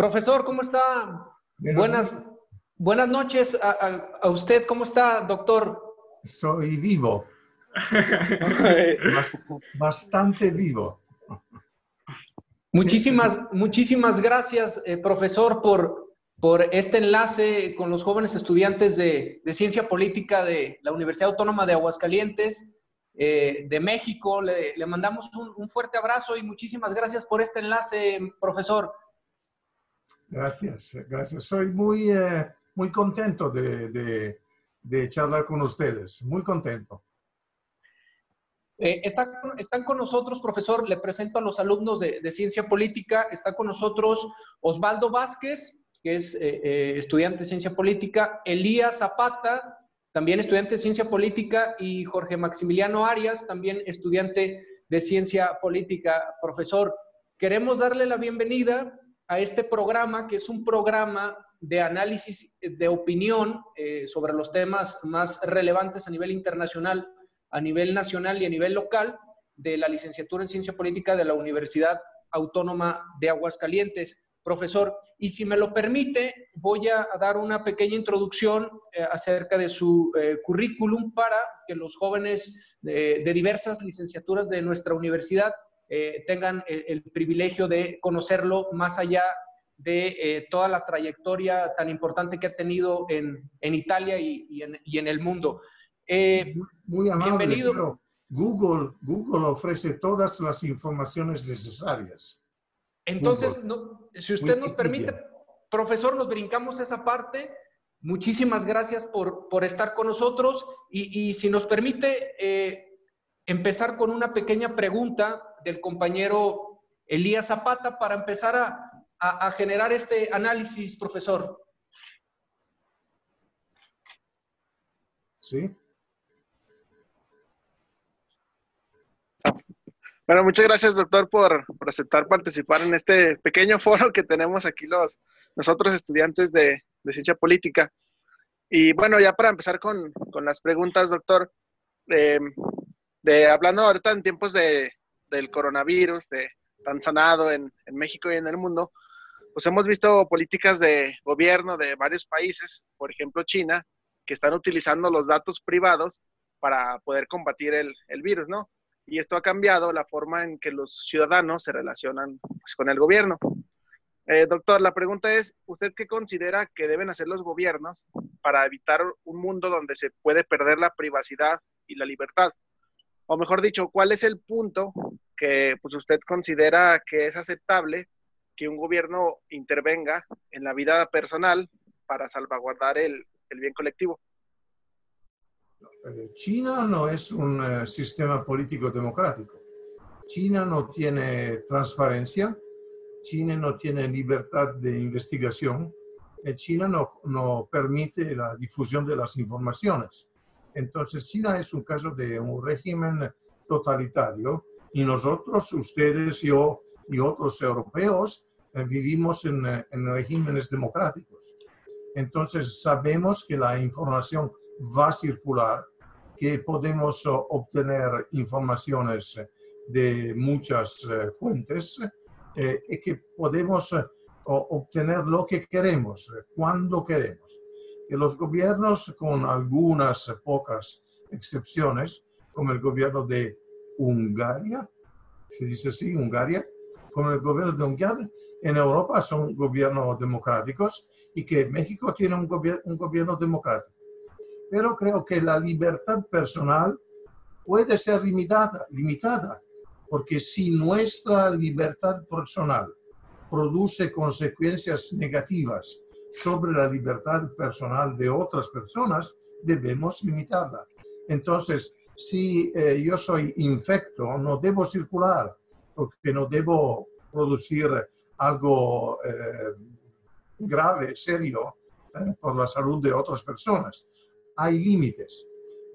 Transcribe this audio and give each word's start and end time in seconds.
Profesor, 0.00 0.46
¿cómo 0.46 0.62
está? 0.62 1.26
buenas, 1.58 2.16
buenas 2.78 3.06
noches 3.06 3.54
a, 3.60 4.30
usted. 4.30 4.64
¿Cómo 4.64 4.84
está, 4.84 5.20
doctor? 5.20 5.94
Soy 6.24 6.78
vivo. 6.78 7.26
Bastante 9.78 10.52
vivo. 10.52 11.02
Muchísimas, 12.72 13.40
muchísimas 13.52 14.22
gracias, 14.22 14.82
eh, 14.86 14.96
profesor, 14.96 15.60
por, 15.60 16.14
por 16.40 16.62
este 16.72 16.96
enlace 16.96 17.74
con 17.74 17.90
los 17.90 18.02
jóvenes 18.02 18.34
estudiantes 18.34 18.96
de, 18.96 19.42
ciencia 19.52 19.86
política 19.86 20.46
de 20.46 20.80
la 20.82 20.92
Universidad 20.92 21.28
Autónoma 21.28 21.66
de 21.66 21.74
Aguascalientes. 21.74 22.78
Eh, 23.12 23.66
de 23.68 23.80
México. 23.80 24.40
Le, 24.40 24.74
mandamos 24.86 25.28
un, 25.34 25.68
fuerte 25.68 25.98
abrazo 25.98 26.38
y 26.38 26.42
muchísimas 26.42 26.94
gracias 26.94 27.26
por 27.26 27.42
este 27.42 27.58
enlace, 27.58 28.18
profesor. 28.40 28.94
Gracias, 30.30 30.96
gracias. 31.08 31.42
Soy 31.42 31.66
muy, 31.66 32.12
eh, 32.12 32.46
muy 32.76 32.92
contento 32.92 33.50
de, 33.50 34.38
de, 34.80 35.08
charlar 35.08 35.44
con 35.44 35.60
ustedes, 35.60 36.22
muy 36.22 36.44
contento. 36.44 37.02
Eh, 38.78 39.02
están, 39.02 39.84
con 39.84 39.98
nosotros, 39.98 40.40
profesor, 40.40 40.88
le 40.88 40.98
presento 40.98 41.38
a 41.38 41.42
los 41.42 41.58
alumnos 41.58 41.98
de, 41.98 42.20
de 42.20 42.32
Ciencia 42.32 42.68
Política, 42.68 43.26
está 43.32 43.54
con 43.54 43.66
nosotros 43.66 44.28
Osvaldo 44.60 45.10
Vázquez, 45.10 45.80
que 46.00 46.14
es 46.14 46.36
eh, 46.40 46.96
estudiante 46.96 47.40
de 47.40 47.46
Ciencia 47.46 47.74
Política, 47.74 48.40
Elías 48.44 48.98
Zapata, 48.98 49.78
también 50.12 50.38
estudiante 50.38 50.76
de 50.76 50.78
Ciencia 50.78 51.10
Política, 51.10 51.74
y 51.80 52.04
Jorge 52.04 52.36
Maximiliano 52.36 53.04
Arias, 53.04 53.46
también 53.48 53.82
estudiante 53.84 54.64
de 54.88 55.00
Ciencia 55.00 55.58
Política. 55.60 56.36
Profesor, 56.40 56.94
queremos 57.36 57.78
darle 57.78 58.06
la 58.06 58.16
bienvenida 58.16 58.96
a 59.30 59.38
este 59.38 59.62
programa, 59.62 60.26
que 60.26 60.36
es 60.36 60.48
un 60.48 60.64
programa 60.64 61.38
de 61.60 61.80
análisis 61.80 62.58
de 62.60 62.88
opinión 62.88 63.62
eh, 63.76 64.08
sobre 64.08 64.32
los 64.32 64.50
temas 64.50 64.98
más 65.04 65.38
relevantes 65.44 66.08
a 66.08 66.10
nivel 66.10 66.32
internacional, 66.32 67.08
a 67.50 67.60
nivel 67.60 67.94
nacional 67.94 68.42
y 68.42 68.46
a 68.46 68.48
nivel 68.48 68.74
local 68.74 69.16
de 69.54 69.76
la 69.76 69.86
licenciatura 69.86 70.42
en 70.42 70.48
Ciencia 70.48 70.76
Política 70.76 71.14
de 71.14 71.24
la 71.24 71.34
Universidad 71.34 72.00
Autónoma 72.32 73.04
de 73.20 73.28
Aguascalientes. 73.28 74.20
Profesor, 74.42 74.96
y 75.16 75.30
si 75.30 75.44
me 75.44 75.56
lo 75.56 75.72
permite, 75.72 76.48
voy 76.54 76.88
a 76.88 77.06
dar 77.20 77.36
una 77.36 77.62
pequeña 77.62 77.94
introducción 77.94 78.68
eh, 78.92 79.04
acerca 79.08 79.56
de 79.56 79.68
su 79.68 80.10
eh, 80.18 80.38
currículum 80.42 81.14
para 81.14 81.36
que 81.68 81.76
los 81.76 81.94
jóvenes 81.94 82.56
de 82.82 83.32
diversas 83.32 83.80
licenciaturas 83.80 84.48
de 84.48 84.60
nuestra 84.60 84.94
universidad 84.94 85.52
eh, 85.92 86.22
tengan 86.24 86.62
el, 86.68 87.02
privilegio 87.02 87.66
de 87.66 87.98
conocerlo 88.00 88.68
más 88.70 88.96
allá 89.00 89.24
de 89.76 90.06
eh, 90.06 90.46
toda 90.48 90.68
la 90.68 90.86
trayectoria 90.86 91.74
tan 91.76 91.90
importante 91.90 92.38
que 92.38 92.46
ha 92.46 92.54
tenido 92.54 93.06
en, 93.08 93.50
en 93.60 93.74
Italia 93.74 94.16
y, 94.16 94.62
en, 94.62 94.80
y, 94.84 94.98
en, 94.98 95.08
el 95.08 95.18
mundo. 95.18 95.62
Eh, 96.06 96.54
muy 96.84 97.10
amable, 97.10 97.44
bienvenido. 97.44 98.00
Google, 98.28 98.92
Google 99.00 99.48
ofrece 99.48 99.94
todas 99.94 100.38
las 100.38 100.62
informaciones 100.62 101.44
necesarias. 101.44 102.40
Entonces, 103.04 103.58
si 104.14 104.34
usted 104.34 104.60
nos 104.60 104.74
permite, 104.74 105.12
profesor, 105.68 106.14
nos 106.14 106.28
brincamos 106.28 106.78
esa 106.78 107.02
parte. 107.02 107.50
Muchísimas 108.00 108.64
gracias 108.64 109.06
por, 109.06 109.48
por 109.48 109.64
estar 109.64 109.94
con 109.94 110.06
nosotros 110.06 110.64
y, 110.88 111.30
y 111.30 111.34
si 111.34 111.50
nos 111.50 111.66
permite 111.66 112.36
empezar 113.44 113.96
con 113.96 114.10
una 114.10 114.32
pequeña 114.32 114.76
pregunta 114.76 115.42
del 115.64 115.80
compañero 115.80 116.70
Elías 117.06 117.48
Zapata 117.48 117.98
para 117.98 118.14
empezar 118.14 118.54
a, 118.56 119.50
generar 119.50 119.92
este 119.92 120.30
análisis, 120.32 120.96
profesor. 120.96 121.62
Sí. 125.40 125.76
Bueno, 130.26 130.44
muchas 130.44 130.64
gracias, 130.64 130.94
doctor, 130.94 131.28
por, 131.28 131.66
aceptar 131.86 132.28
participar 132.28 132.80
en 132.82 132.94
este 132.94 133.36
pequeño 133.38 133.78
foro 133.80 134.12
que 134.12 134.22
tenemos 134.22 134.64
aquí 134.64 134.86
los 134.86 135.18
nosotros 135.56 135.92
estudiantes 135.92 136.52
de, 136.52 136.84
ciencia 137.10 137.34
política. 137.34 137.92
Y 138.70 138.92
bueno, 138.92 139.18
ya 139.18 139.34
para 139.34 139.50
empezar 139.50 139.80
con, 139.80 140.12
las 140.42 140.60
preguntas, 140.60 141.10
doctor, 141.10 141.52
eh, 142.06 142.38
de 143.22 143.50
hablando 143.50 143.82
ahorita 143.82 144.12
en 144.12 144.22
tiempos 144.22 144.52
de, 144.52 144.92
del 145.30 145.50
coronavirus, 145.50 146.28
de 146.28 146.50
tan 146.84 147.00
sanado 147.02 147.50
en, 147.50 147.72
México 147.92 148.30
y 148.32 148.36
en 148.36 148.46
el 148.46 148.56
mundo, 148.56 148.92
pues 149.52 149.66
hemos 149.66 149.86
visto 149.86 150.26
políticas 150.28 150.78
de 150.80 151.16
gobierno 151.24 151.76
de 151.76 151.94
varios 151.96 152.24
países, 152.24 152.84
por 152.96 153.10
ejemplo 153.10 153.42
China, 153.42 153.82
que 154.24 154.34
están 154.34 154.54
utilizando 154.54 155.10
los 155.10 155.26
datos 155.26 155.60
privados 155.60 156.20
para 156.60 156.98
poder 157.00 157.26
combatir 157.26 157.74
el, 157.74 157.92
el 158.08 158.22
virus, 158.22 158.48
¿no? 158.48 158.70
Y 159.06 159.18
esto 159.18 159.36
ha 159.36 159.42
cambiado 159.42 159.92
la 159.92 160.04
forma 160.04 160.44
en 160.44 160.58
que 160.58 160.70
los 160.70 161.06
ciudadanos 161.08 161.64
se 161.64 161.72
relacionan 161.72 162.38
pues, 162.38 162.76
con 162.76 162.88
el 162.88 162.98
gobierno. 162.98 163.38
Eh, 164.26 164.46
doctor, 164.46 164.80
la 164.80 164.94
pregunta 164.94 165.34
es, 165.34 165.54
¿usted 165.66 165.92
qué 165.96 166.06
considera 166.06 166.70
que 166.72 166.86
deben 166.86 167.10
hacer 167.10 167.26
los 167.26 167.42
gobiernos 167.42 168.04
para 168.40 168.64
evitar 168.64 169.02
un 169.24 169.40
mundo 169.40 169.68
donde 169.68 169.96
se 169.96 170.10
puede 170.22 170.44
perder 170.44 170.78
la 170.78 170.94
privacidad 170.94 171.58
y 171.88 171.96
la 171.96 172.04
libertad? 172.04 172.52
O 173.32 173.36
mejor 173.36 173.62
dicho, 173.62 173.88
cuál 173.90 174.10
es 174.10 174.24
el 174.24 174.40
punto 174.40 174.92
que 175.36 175.76
pues, 175.80 175.94
usted 175.94 176.18
considera 176.26 177.00
que 177.08 177.26
es 177.26 177.36
aceptable 177.36 178.08
que 178.56 178.66
un 178.66 178.76
gobierno 178.76 179.38
intervenga 179.50 180.26
en 180.50 180.64
la 180.64 180.74
vida 180.74 181.08
personal 181.08 181.70
para 182.06 182.28
salvaguardar 182.28 182.98
el, 182.98 183.24
bien 183.50 183.72
colectivo. 183.72 184.18
Eh, 185.80 186.32
China 186.34 186.88
no 186.88 187.08
es 187.08 187.30
un 187.30 187.62
eh, 187.62 187.86
sistema 187.86 188.44
político 188.44 188.90
democrático. 188.90 189.62
China 190.26 190.64
no 190.64 190.90
tiene 190.90 191.58
transparencia, 191.68 192.58
China 193.22 193.56
no 193.56 193.78
tiene 193.78 194.08
libertad 194.08 194.74
de 194.74 194.98
investigación, 194.98 195.94
eh, 196.42 196.56
China 196.56 196.88
no, 196.88 197.20
no 197.26 197.68
permite 197.70 198.34
la 198.34 198.56
difusión 198.56 199.06
de 199.06 199.14
las 199.14 199.36
informaciones. 199.36 200.29
Entonces, 200.74 201.26
China 201.26 201.58
es 201.58 201.72
un 201.74 201.82
caso 201.82 202.10
de 202.10 202.38
un 202.38 202.64
régimen 202.64 203.30
totalitario 203.68 204.64
y 204.92 205.04
nosotros, 205.04 205.72
ustedes, 205.72 206.40
yo 206.42 206.82
y 207.08 207.18
otros 207.18 207.60
europeos, 207.62 208.48
eh, 208.72 208.84
vivimos 208.84 209.44
en, 209.44 209.66
eh, 209.66 209.86
en, 209.90 210.06
regímenes 210.06 210.68
democráticos. 210.68 211.54
Entonces, 212.14 212.82
sabemos 212.82 213.44
que 213.46 213.56
la 213.56 213.78
información 213.78 214.52
va 214.96 215.08
a 215.08 215.12
circular, 215.12 215.84
que 216.36 216.58
podemos 216.60 217.26
uh, 217.26 217.46
obtener 217.50 218.28
informaciones 218.32 219.40
de 219.88 220.34
muchas 220.34 221.06
fuentes 221.38 221.98
eh, 222.56 222.82
y 222.88 223.00
que 223.00 223.16
podemos 223.36 223.94
obtener 224.44 225.26
lo 225.26 225.44
que 225.44 225.66
queremos, 225.66 226.32
cuando 226.54 227.04
queremos 227.04 227.58
que 227.60 227.69
los 228.16 228.36
gobiernos, 228.36 229.14
con 229.18 229.44
algunas 229.44 230.34
pocas 230.42 231.04
excepciones, 231.30 232.26
como 232.52 232.72
el 232.72 232.80
gobierno 232.80 233.26
de 233.26 233.56
Hungría, 233.98 234.88
se 235.48 235.66
dice 235.66 235.90
así, 235.90 236.14
Hungría, 236.14 236.66
como 237.12 237.30
el 237.30 237.40
gobierno 237.40 237.72
de 237.72 237.84
Hungría, 237.84 238.30
en 238.62 238.76
Europa 238.76 239.22
son 239.22 239.54
gobiernos 239.54 240.18
democráticos 240.18 241.08
y 241.34 241.44
que 241.44 241.66
México 241.66 242.12
tiene 242.14 242.34
un, 242.34 242.48
un 242.84 242.96
gobierno 242.96 243.36
democrático. 243.36 243.94
Pero 244.70 244.96
creo 244.96 245.24
que 245.24 245.40
la 245.40 245.58
libertad 245.58 246.24
personal 246.30 246.98
puede 247.64 247.96
ser 247.98 248.24
limitada, 248.24 248.86
limitada, 248.90 249.62
porque 250.08 250.40
si 250.40 250.70
nuestra 250.70 251.50
libertad 251.50 252.24
personal 252.28 252.92
produce 253.48 254.12
consecuencias 254.12 255.12
negativas 255.12 256.00
sobre 256.34 256.72
la 256.72 256.88
libertad 256.88 257.50
personal 257.56 258.16
de 258.16 258.28
otras 258.28 258.70
personas, 258.70 259.34
debemos 259.62 260.22
limitarla. 260.24 260.86
Entonces, 261.28 261.94
si 262.16 262.72
eh, 262.74 263.00
yo 263.02 263.16
soy 263.16 263.54
infecto, 263.58 264.36
no 264.38 264.58
debo 264.58 264.84
circular, 264.84 265.56
porque 265.94 266.32
no 266.32 266.46
debo 266.46 267.08
producir 267.32 267.88
algo 268.38 269.18
eh, 269.24 269.74
grave, 270.58 271.14
serio, 271.14 271.76
eh, 272.14 272.34
por 272.40 272.56
la 272.56 272.66
salud 272.66 273.02
de 273.02 273.12
otras 273.12 273.42
personas. 273.42 274.06
Hay 274.56 274.78
límites. 274.78 275.46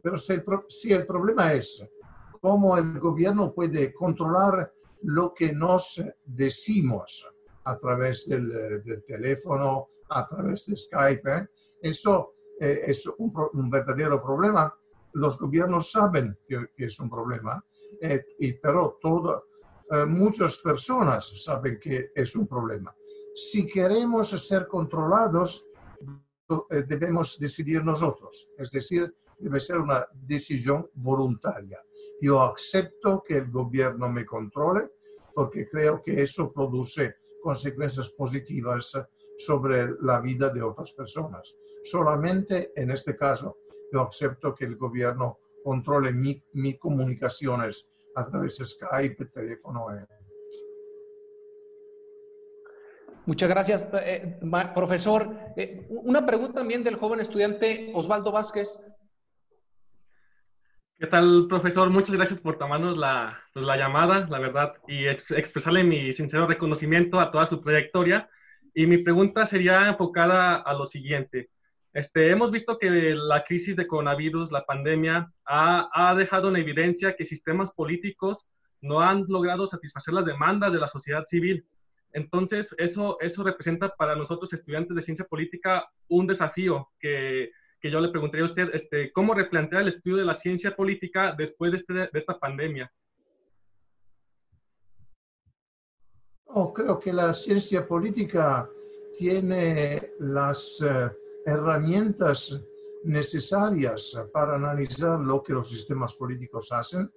Pero 0.02 0.18
si 0.18 0.34
el, 0.34 0.44
si 0.68 0.94
el 0.94 1.06
problema 1.06 1.54
es 1.54 1.88
cómo 2.40 2.78
el 2.78 3.00
gobierno 3.00 3.54
puede 3.54 3.94
controlar 3.94 4.72
lo 5.02 5.34
que 5.34 5.54
nos 5.54 6.04
decimos, 6.26 7.35
a 7.66 7.78
través 7.78 8.28
del, 8.28 8.52
eh, 8.52 8.80
del 8.84 9.04
teléfono, 9.06 9.88
a 10.10 10.28
través 10.28 10.66
de 10.66 10.78
Skype. 10.78 11.30
¿eh? 11.30 11.48
Eso 11.82 12.36
eh, 12.60 12.82
es 12.88 13.06
un, 13.18 13.34
un, 13.54 13.70
verdadero 13.70 14.22
problema. 14.22 14.74
Los 15.14 15.38
gobiernos 15.38 15.92
saben 15.92 16.40
que, 16.48 16.68
que 16.76 16.86
es 16.86 17.00
un 17.00 17.10
problema, 17.10 17.64
y, 18.40 18.54
pero 18.54 18.98
todo, 19.00 19.46
muchas 20.08 20.60
personas 20.60 21.42
saben 21.42 21.80
que 21.80 22.12
es 22.14 22.36
un 22.36 22.46
problema. 22.46 22.94
si 23.34 23.66
queremos 23.66 24.30
ser 24.30 24.68
controlados, 24.68 25.66
eh, 26.70 26.84
debemos 26.88 27.40
decidir 27.40 27.84
nosotros, 27.84 28.52
es 28.60 28.70
decir, 28.70 29.16
debe 29.40 29.60
ser 29.60 29.80
una 29.80 30.08
decisión 30.14 30.88
voluntaria. 30.94 31.80
Yo 32.22 32.44
acepto 32.44 33.24
que 33.28 33.38
el 33.38 33.50
gobierno 33.50 34.10
me 34.10 34.28
controle 34.28 34.92
porque 35.34 35.68
creo 35.68 36.04
que 36.04 36.22
eso 36.22 36.54
produce 36.54 37.16
consecuencias 37.46 38.10
positivas 38.10 38.98
sobre 39.38 39.88
la 40.02 40.20
vida 40.20 40.50
de 40.50 40.64
otras 40.64 40.94
personas. 40.94 41.56
Solamente 41.84 42.72
en 42.76 42.90
este 42.90 43.16
caso 43.16 43.60
yo 43.94 44.02
acepto 44.02 44.56
que 44.56 44.66
el 44.66 44.76
gobierno 44.78 45.38
controle 45.64 46.12
mis 46.12 46.42
mi 46.54 46.76
comunicaciones 46.76 47.88
a 48.16 48.26
través 48.26 48.58
de 48.58 48.66
Skype, 48.66 49.26
teléfono. 49.26 49.96
Eh. 49.96 50.08
Muchas 53.28 53.50
gracias, 53.50 53.88
eh, 53.94 54.40
profesor. 54.74 55.30
Eh, 55.56 55.86
una 55.90 56.26
pregunta 56.26 56.56
también 56.56 56.84
del 56.84 56.96
joven 56.96 57.20
estudiante 57.20 57.92
Osvaldo 57.94 58.32
Vázquez. 58.32 58.76
¿Qué 60.98 61.08
tal, 61.08 61.48
profesor? 61.50 61.90
Muchas 61.90 62.16
gracias 62.16 62.40
por 62.40 62.58
tomarnos 62.58 62.98
la, 62.98 63.38
pues, 63.54 63.66
la 63.66 63.76
llamada, 63.76 64.28
la 64.30 64.40
verdad, 64.40 64.76
y 64.88 65.08
expresarle 65.08 65.84
mi 65.84 66.14
sincero 66.14 66.48
reconocimiento 66.48 67.20
a 67.20 67.32
toda 67.32 67.46
su 67.46 67.60
trayectoria. 67.60 68.30
Y 68.74 68.88
mi 68.88 69.00
pregunta 69.00 69.46
sería 69.46 69.90
enfocada 69.90 70.56
a 70.56 70.74
lo 70.74 70.86
siguiente. 70.86 71.50
Este, 71.92 72.32
hemos 72.32 72.50
visto 72.50 72.78
que 72.80 72.90
la 72.90 73.44
crisis 73.44 73.76
de 73.76 73.88
coronavirus, 73.88 74.54
la 74.54 74.66
pandemia, 74.66 75.30
ha, 75.46 75.90
ha, 75.94 76.16
dejado 76.16 76.48
en 76.48 76.56
evidencia 76.56 77.18
que 77.18 77.26
sistemas 77.26 77.74
políticos 77.74 78.50
no 78.80 79.02
han 79.02 79.26
logrado 79.28 79.68
satisfacer 79.68 80.14
las 80.14 80.26
demandas 80.26 80.72
de 80.72 80.80
la 80.80 80.88
sociedad 80.88 81.26
civil. 81.26 81.68
Entonces, 82.14 82.74
eso, 82.78 83.18
eso 83.20 83.44
representa 83.44 83.90
para 83.90 84.16
nosotros, 84.16 84.54
estudiantes 84.54 84.96
de 84.96 85.02
ciencia 85.02 85.26
política, 85.26 85.90
un 86.08 86.26
desafío 86.26 86.90
que 87.02 87.52
que 87.86 87.92
yo 87.92 88.00
le 88.00 88.10
preguntaría 88.10 88.42
a 88.42 88.50
usted, 88.50 88.70
este, 88.74 89.14
¿cómo 89.14 89.36
replantear 89.36 89.84
el 89.84 89.90
estudio 89.90 90.18
de 90.18 90.26
la 90.26 90.34
ciencia 90.34 90.76
política 90.76 91.36
después 91.38 91.72
de, 91.72 91.78
este, 91.78 91.94
de 91.94 92.10
esta 92.14 92.40
pandemia? 92.40 92.92
Oh, 96.46 96.74
creo 96.74 96.98
que 96.98 97.14
la 97.14 97.32
ciencia 97.36 97.88
política 97.88 98.68
tiene 99.16 100.14
las 100.18 100.84
eh, 100.84 101.12
herramientas 101.46 102.60
necesarias 103.04 104.20
para 104.34 104.56
analizar 104.56 105.20
lo 105.20 105.44
que 105.44 105.54
los 105.54 105.70
sistemas 105.70 106.16
políticos 106.16 106.72
hacen, 106.72 107.08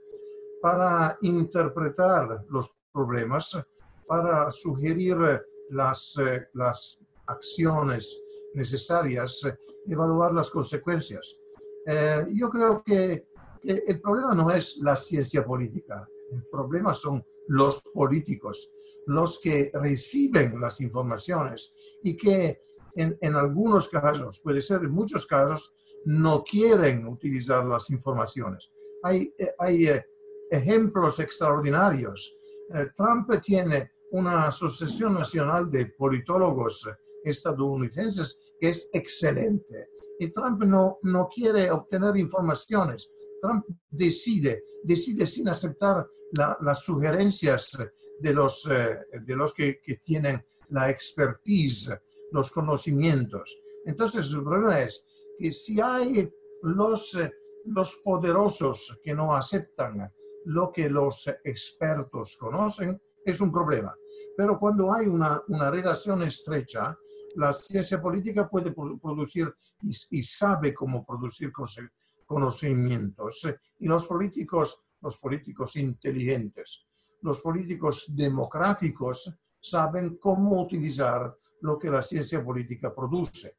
para 0.60 1.16
interpretar 1.22 2.44
los 2.50 2.76
problemas, 2.92 3.58
para 4.06 4.50
sugerir 4.50 5.16
las, 5.70 6.18
eh, 6.18 6.48
las 6.52 7.00
acciones 7.24 8.22
necesarias 8.58 9.40
evaluar 9.86 10.34
las 10.34 10.50
consecuencias. 10.50 11.38
Eh, 11.86 12.26
yo 12.34 12.50
creo 12.50 12.82
que, 12.82 13.26
el 13.64 14.00
problema 14.00 14.34
no 14.34 14.50
es 14.50 14.78
la 14.78 14.94
ciencia 14.94 15.44
política, 15.44 16.08
el 16.30 16.44
problema 16.44 16.94
son 16.94 17.24
los 17.48 17.82
políticos, 17.92 18.72
los 19.06 19.40
que 19.40 19.70
reciben 19.74 20.60
las 20.60 20.80
informaciones 20.80 21.74
y 22.02 22.16
que 22.16 22.62
en, 22.94 23.18
en, 23.20 23.34
algunos 23.34 23.88
casos, 23.88 24.40
puede 24.40 24.60
ser 24.60 24.82
en 24.82 24.90
muchos 24.90 25.26
casos, 25.26 25.74
no 26.04 26.44
quieren 26.44 27.06
utilizar 27.06 27.64
las 27.64 27.90
informaciones. 27.90 28.70
Hay, 29.02 29.34
hay 29.58 29.88
eh, 29.88 30.06
ejemplos 30.50 31.20
extraordinarios. 31.20 32.34
Eh, 32.74 32.86
Trump 32.96 33.30
tiene 33.42 33.92
una 34.10 34.46
asociación 34.46 35.14
nacional 35.14 35.70
de 35.70 35.86
politólogos 35.86 36.88
estadounidenses 37.24 38.47
que 38.58 38.70
es 38.70 38.90
excelente. 38.92 39.90
Y 40.18 40.30
Trump 40.32 40.62
no, 40.64 40.98
no 41.02 41.28
quiere 41.28 41.70
obtener 41.70 42.16
informaciones. 42.16 43.10
Trump 43.40 43.64
decide, 43.90 44.64
decide 44.82 45.26
sin 45.26 45.48
aceptar 45.48 46.06
las 46.32 46.80
sugerencias 46.80 47.76
de 48.20 48.32
los, 48.32 48.68
eh, 48.70 48.98
de 49.24 49.36
los 49.36 49.54
que, 49.54 49.80
que, 49.80 49.96
tienen 49.96 50.44
la 50.70 50.90
expertise, 50.90 51.96
los 52.32 52.50
conocimientos. 52.50 53.58
Entonces, 53.86 54.30
el 54.32 54.42
problema 54.42 54.80
es 54.80 55.06
que 55.38 55.52
si 55.52 55.80
hay 55.80 56.30
los, 56.62 57.14
eh, 57.14 57.32
los 57.66 57.96
poderosos 58.04 59.00
que 59.02 59.14
no 59.14 59.34
aceptan 59.34 60.12
lo 60.44 60.72
que 60.72 60.88
los 60.88 61.28
expertos 61.44 62.36
conocen, 62.36 63.00
es 63.24 63.40
un 63.40 63.52
problema. 63.52 63.94
Pero 64.36 64.58
cuando 64.58 64.92
hay 64.92 65.06
una, 65.06 65.42
una 65.48 65.70
relación 65.70 66.22
estrecha, 66.22 66.98
la 67.36 67.52
ciencia 67.52 68.00
política 68.00 68.48
puede 68.48 68.72
producir 68.72 69.52
y, 69.82 70.22
sabe 70.22 70.74
cómo 70.74 71.04
producir 71.04 71.52
conocimientos. 72.26 73.48
Y 73.78 73.86
los 73.86 74.06
políticos, 74.06 74.86
los 75.00 75.18
políticos 75.18 75.76
inteligentes, 75.76 76.86
los 77.22 77.40
políticos 77.40 78.14
democráticos 78.16 79.38
saben 79.60 80.16
cómo 80.16 80.62
utilizar 80.62 81.34
lo 81.60 81.78
que 81.78 81.90
la 81.90 82.02
ciencia 82.02 82.44
política 82.44 82.94
produce. 82.94 83.56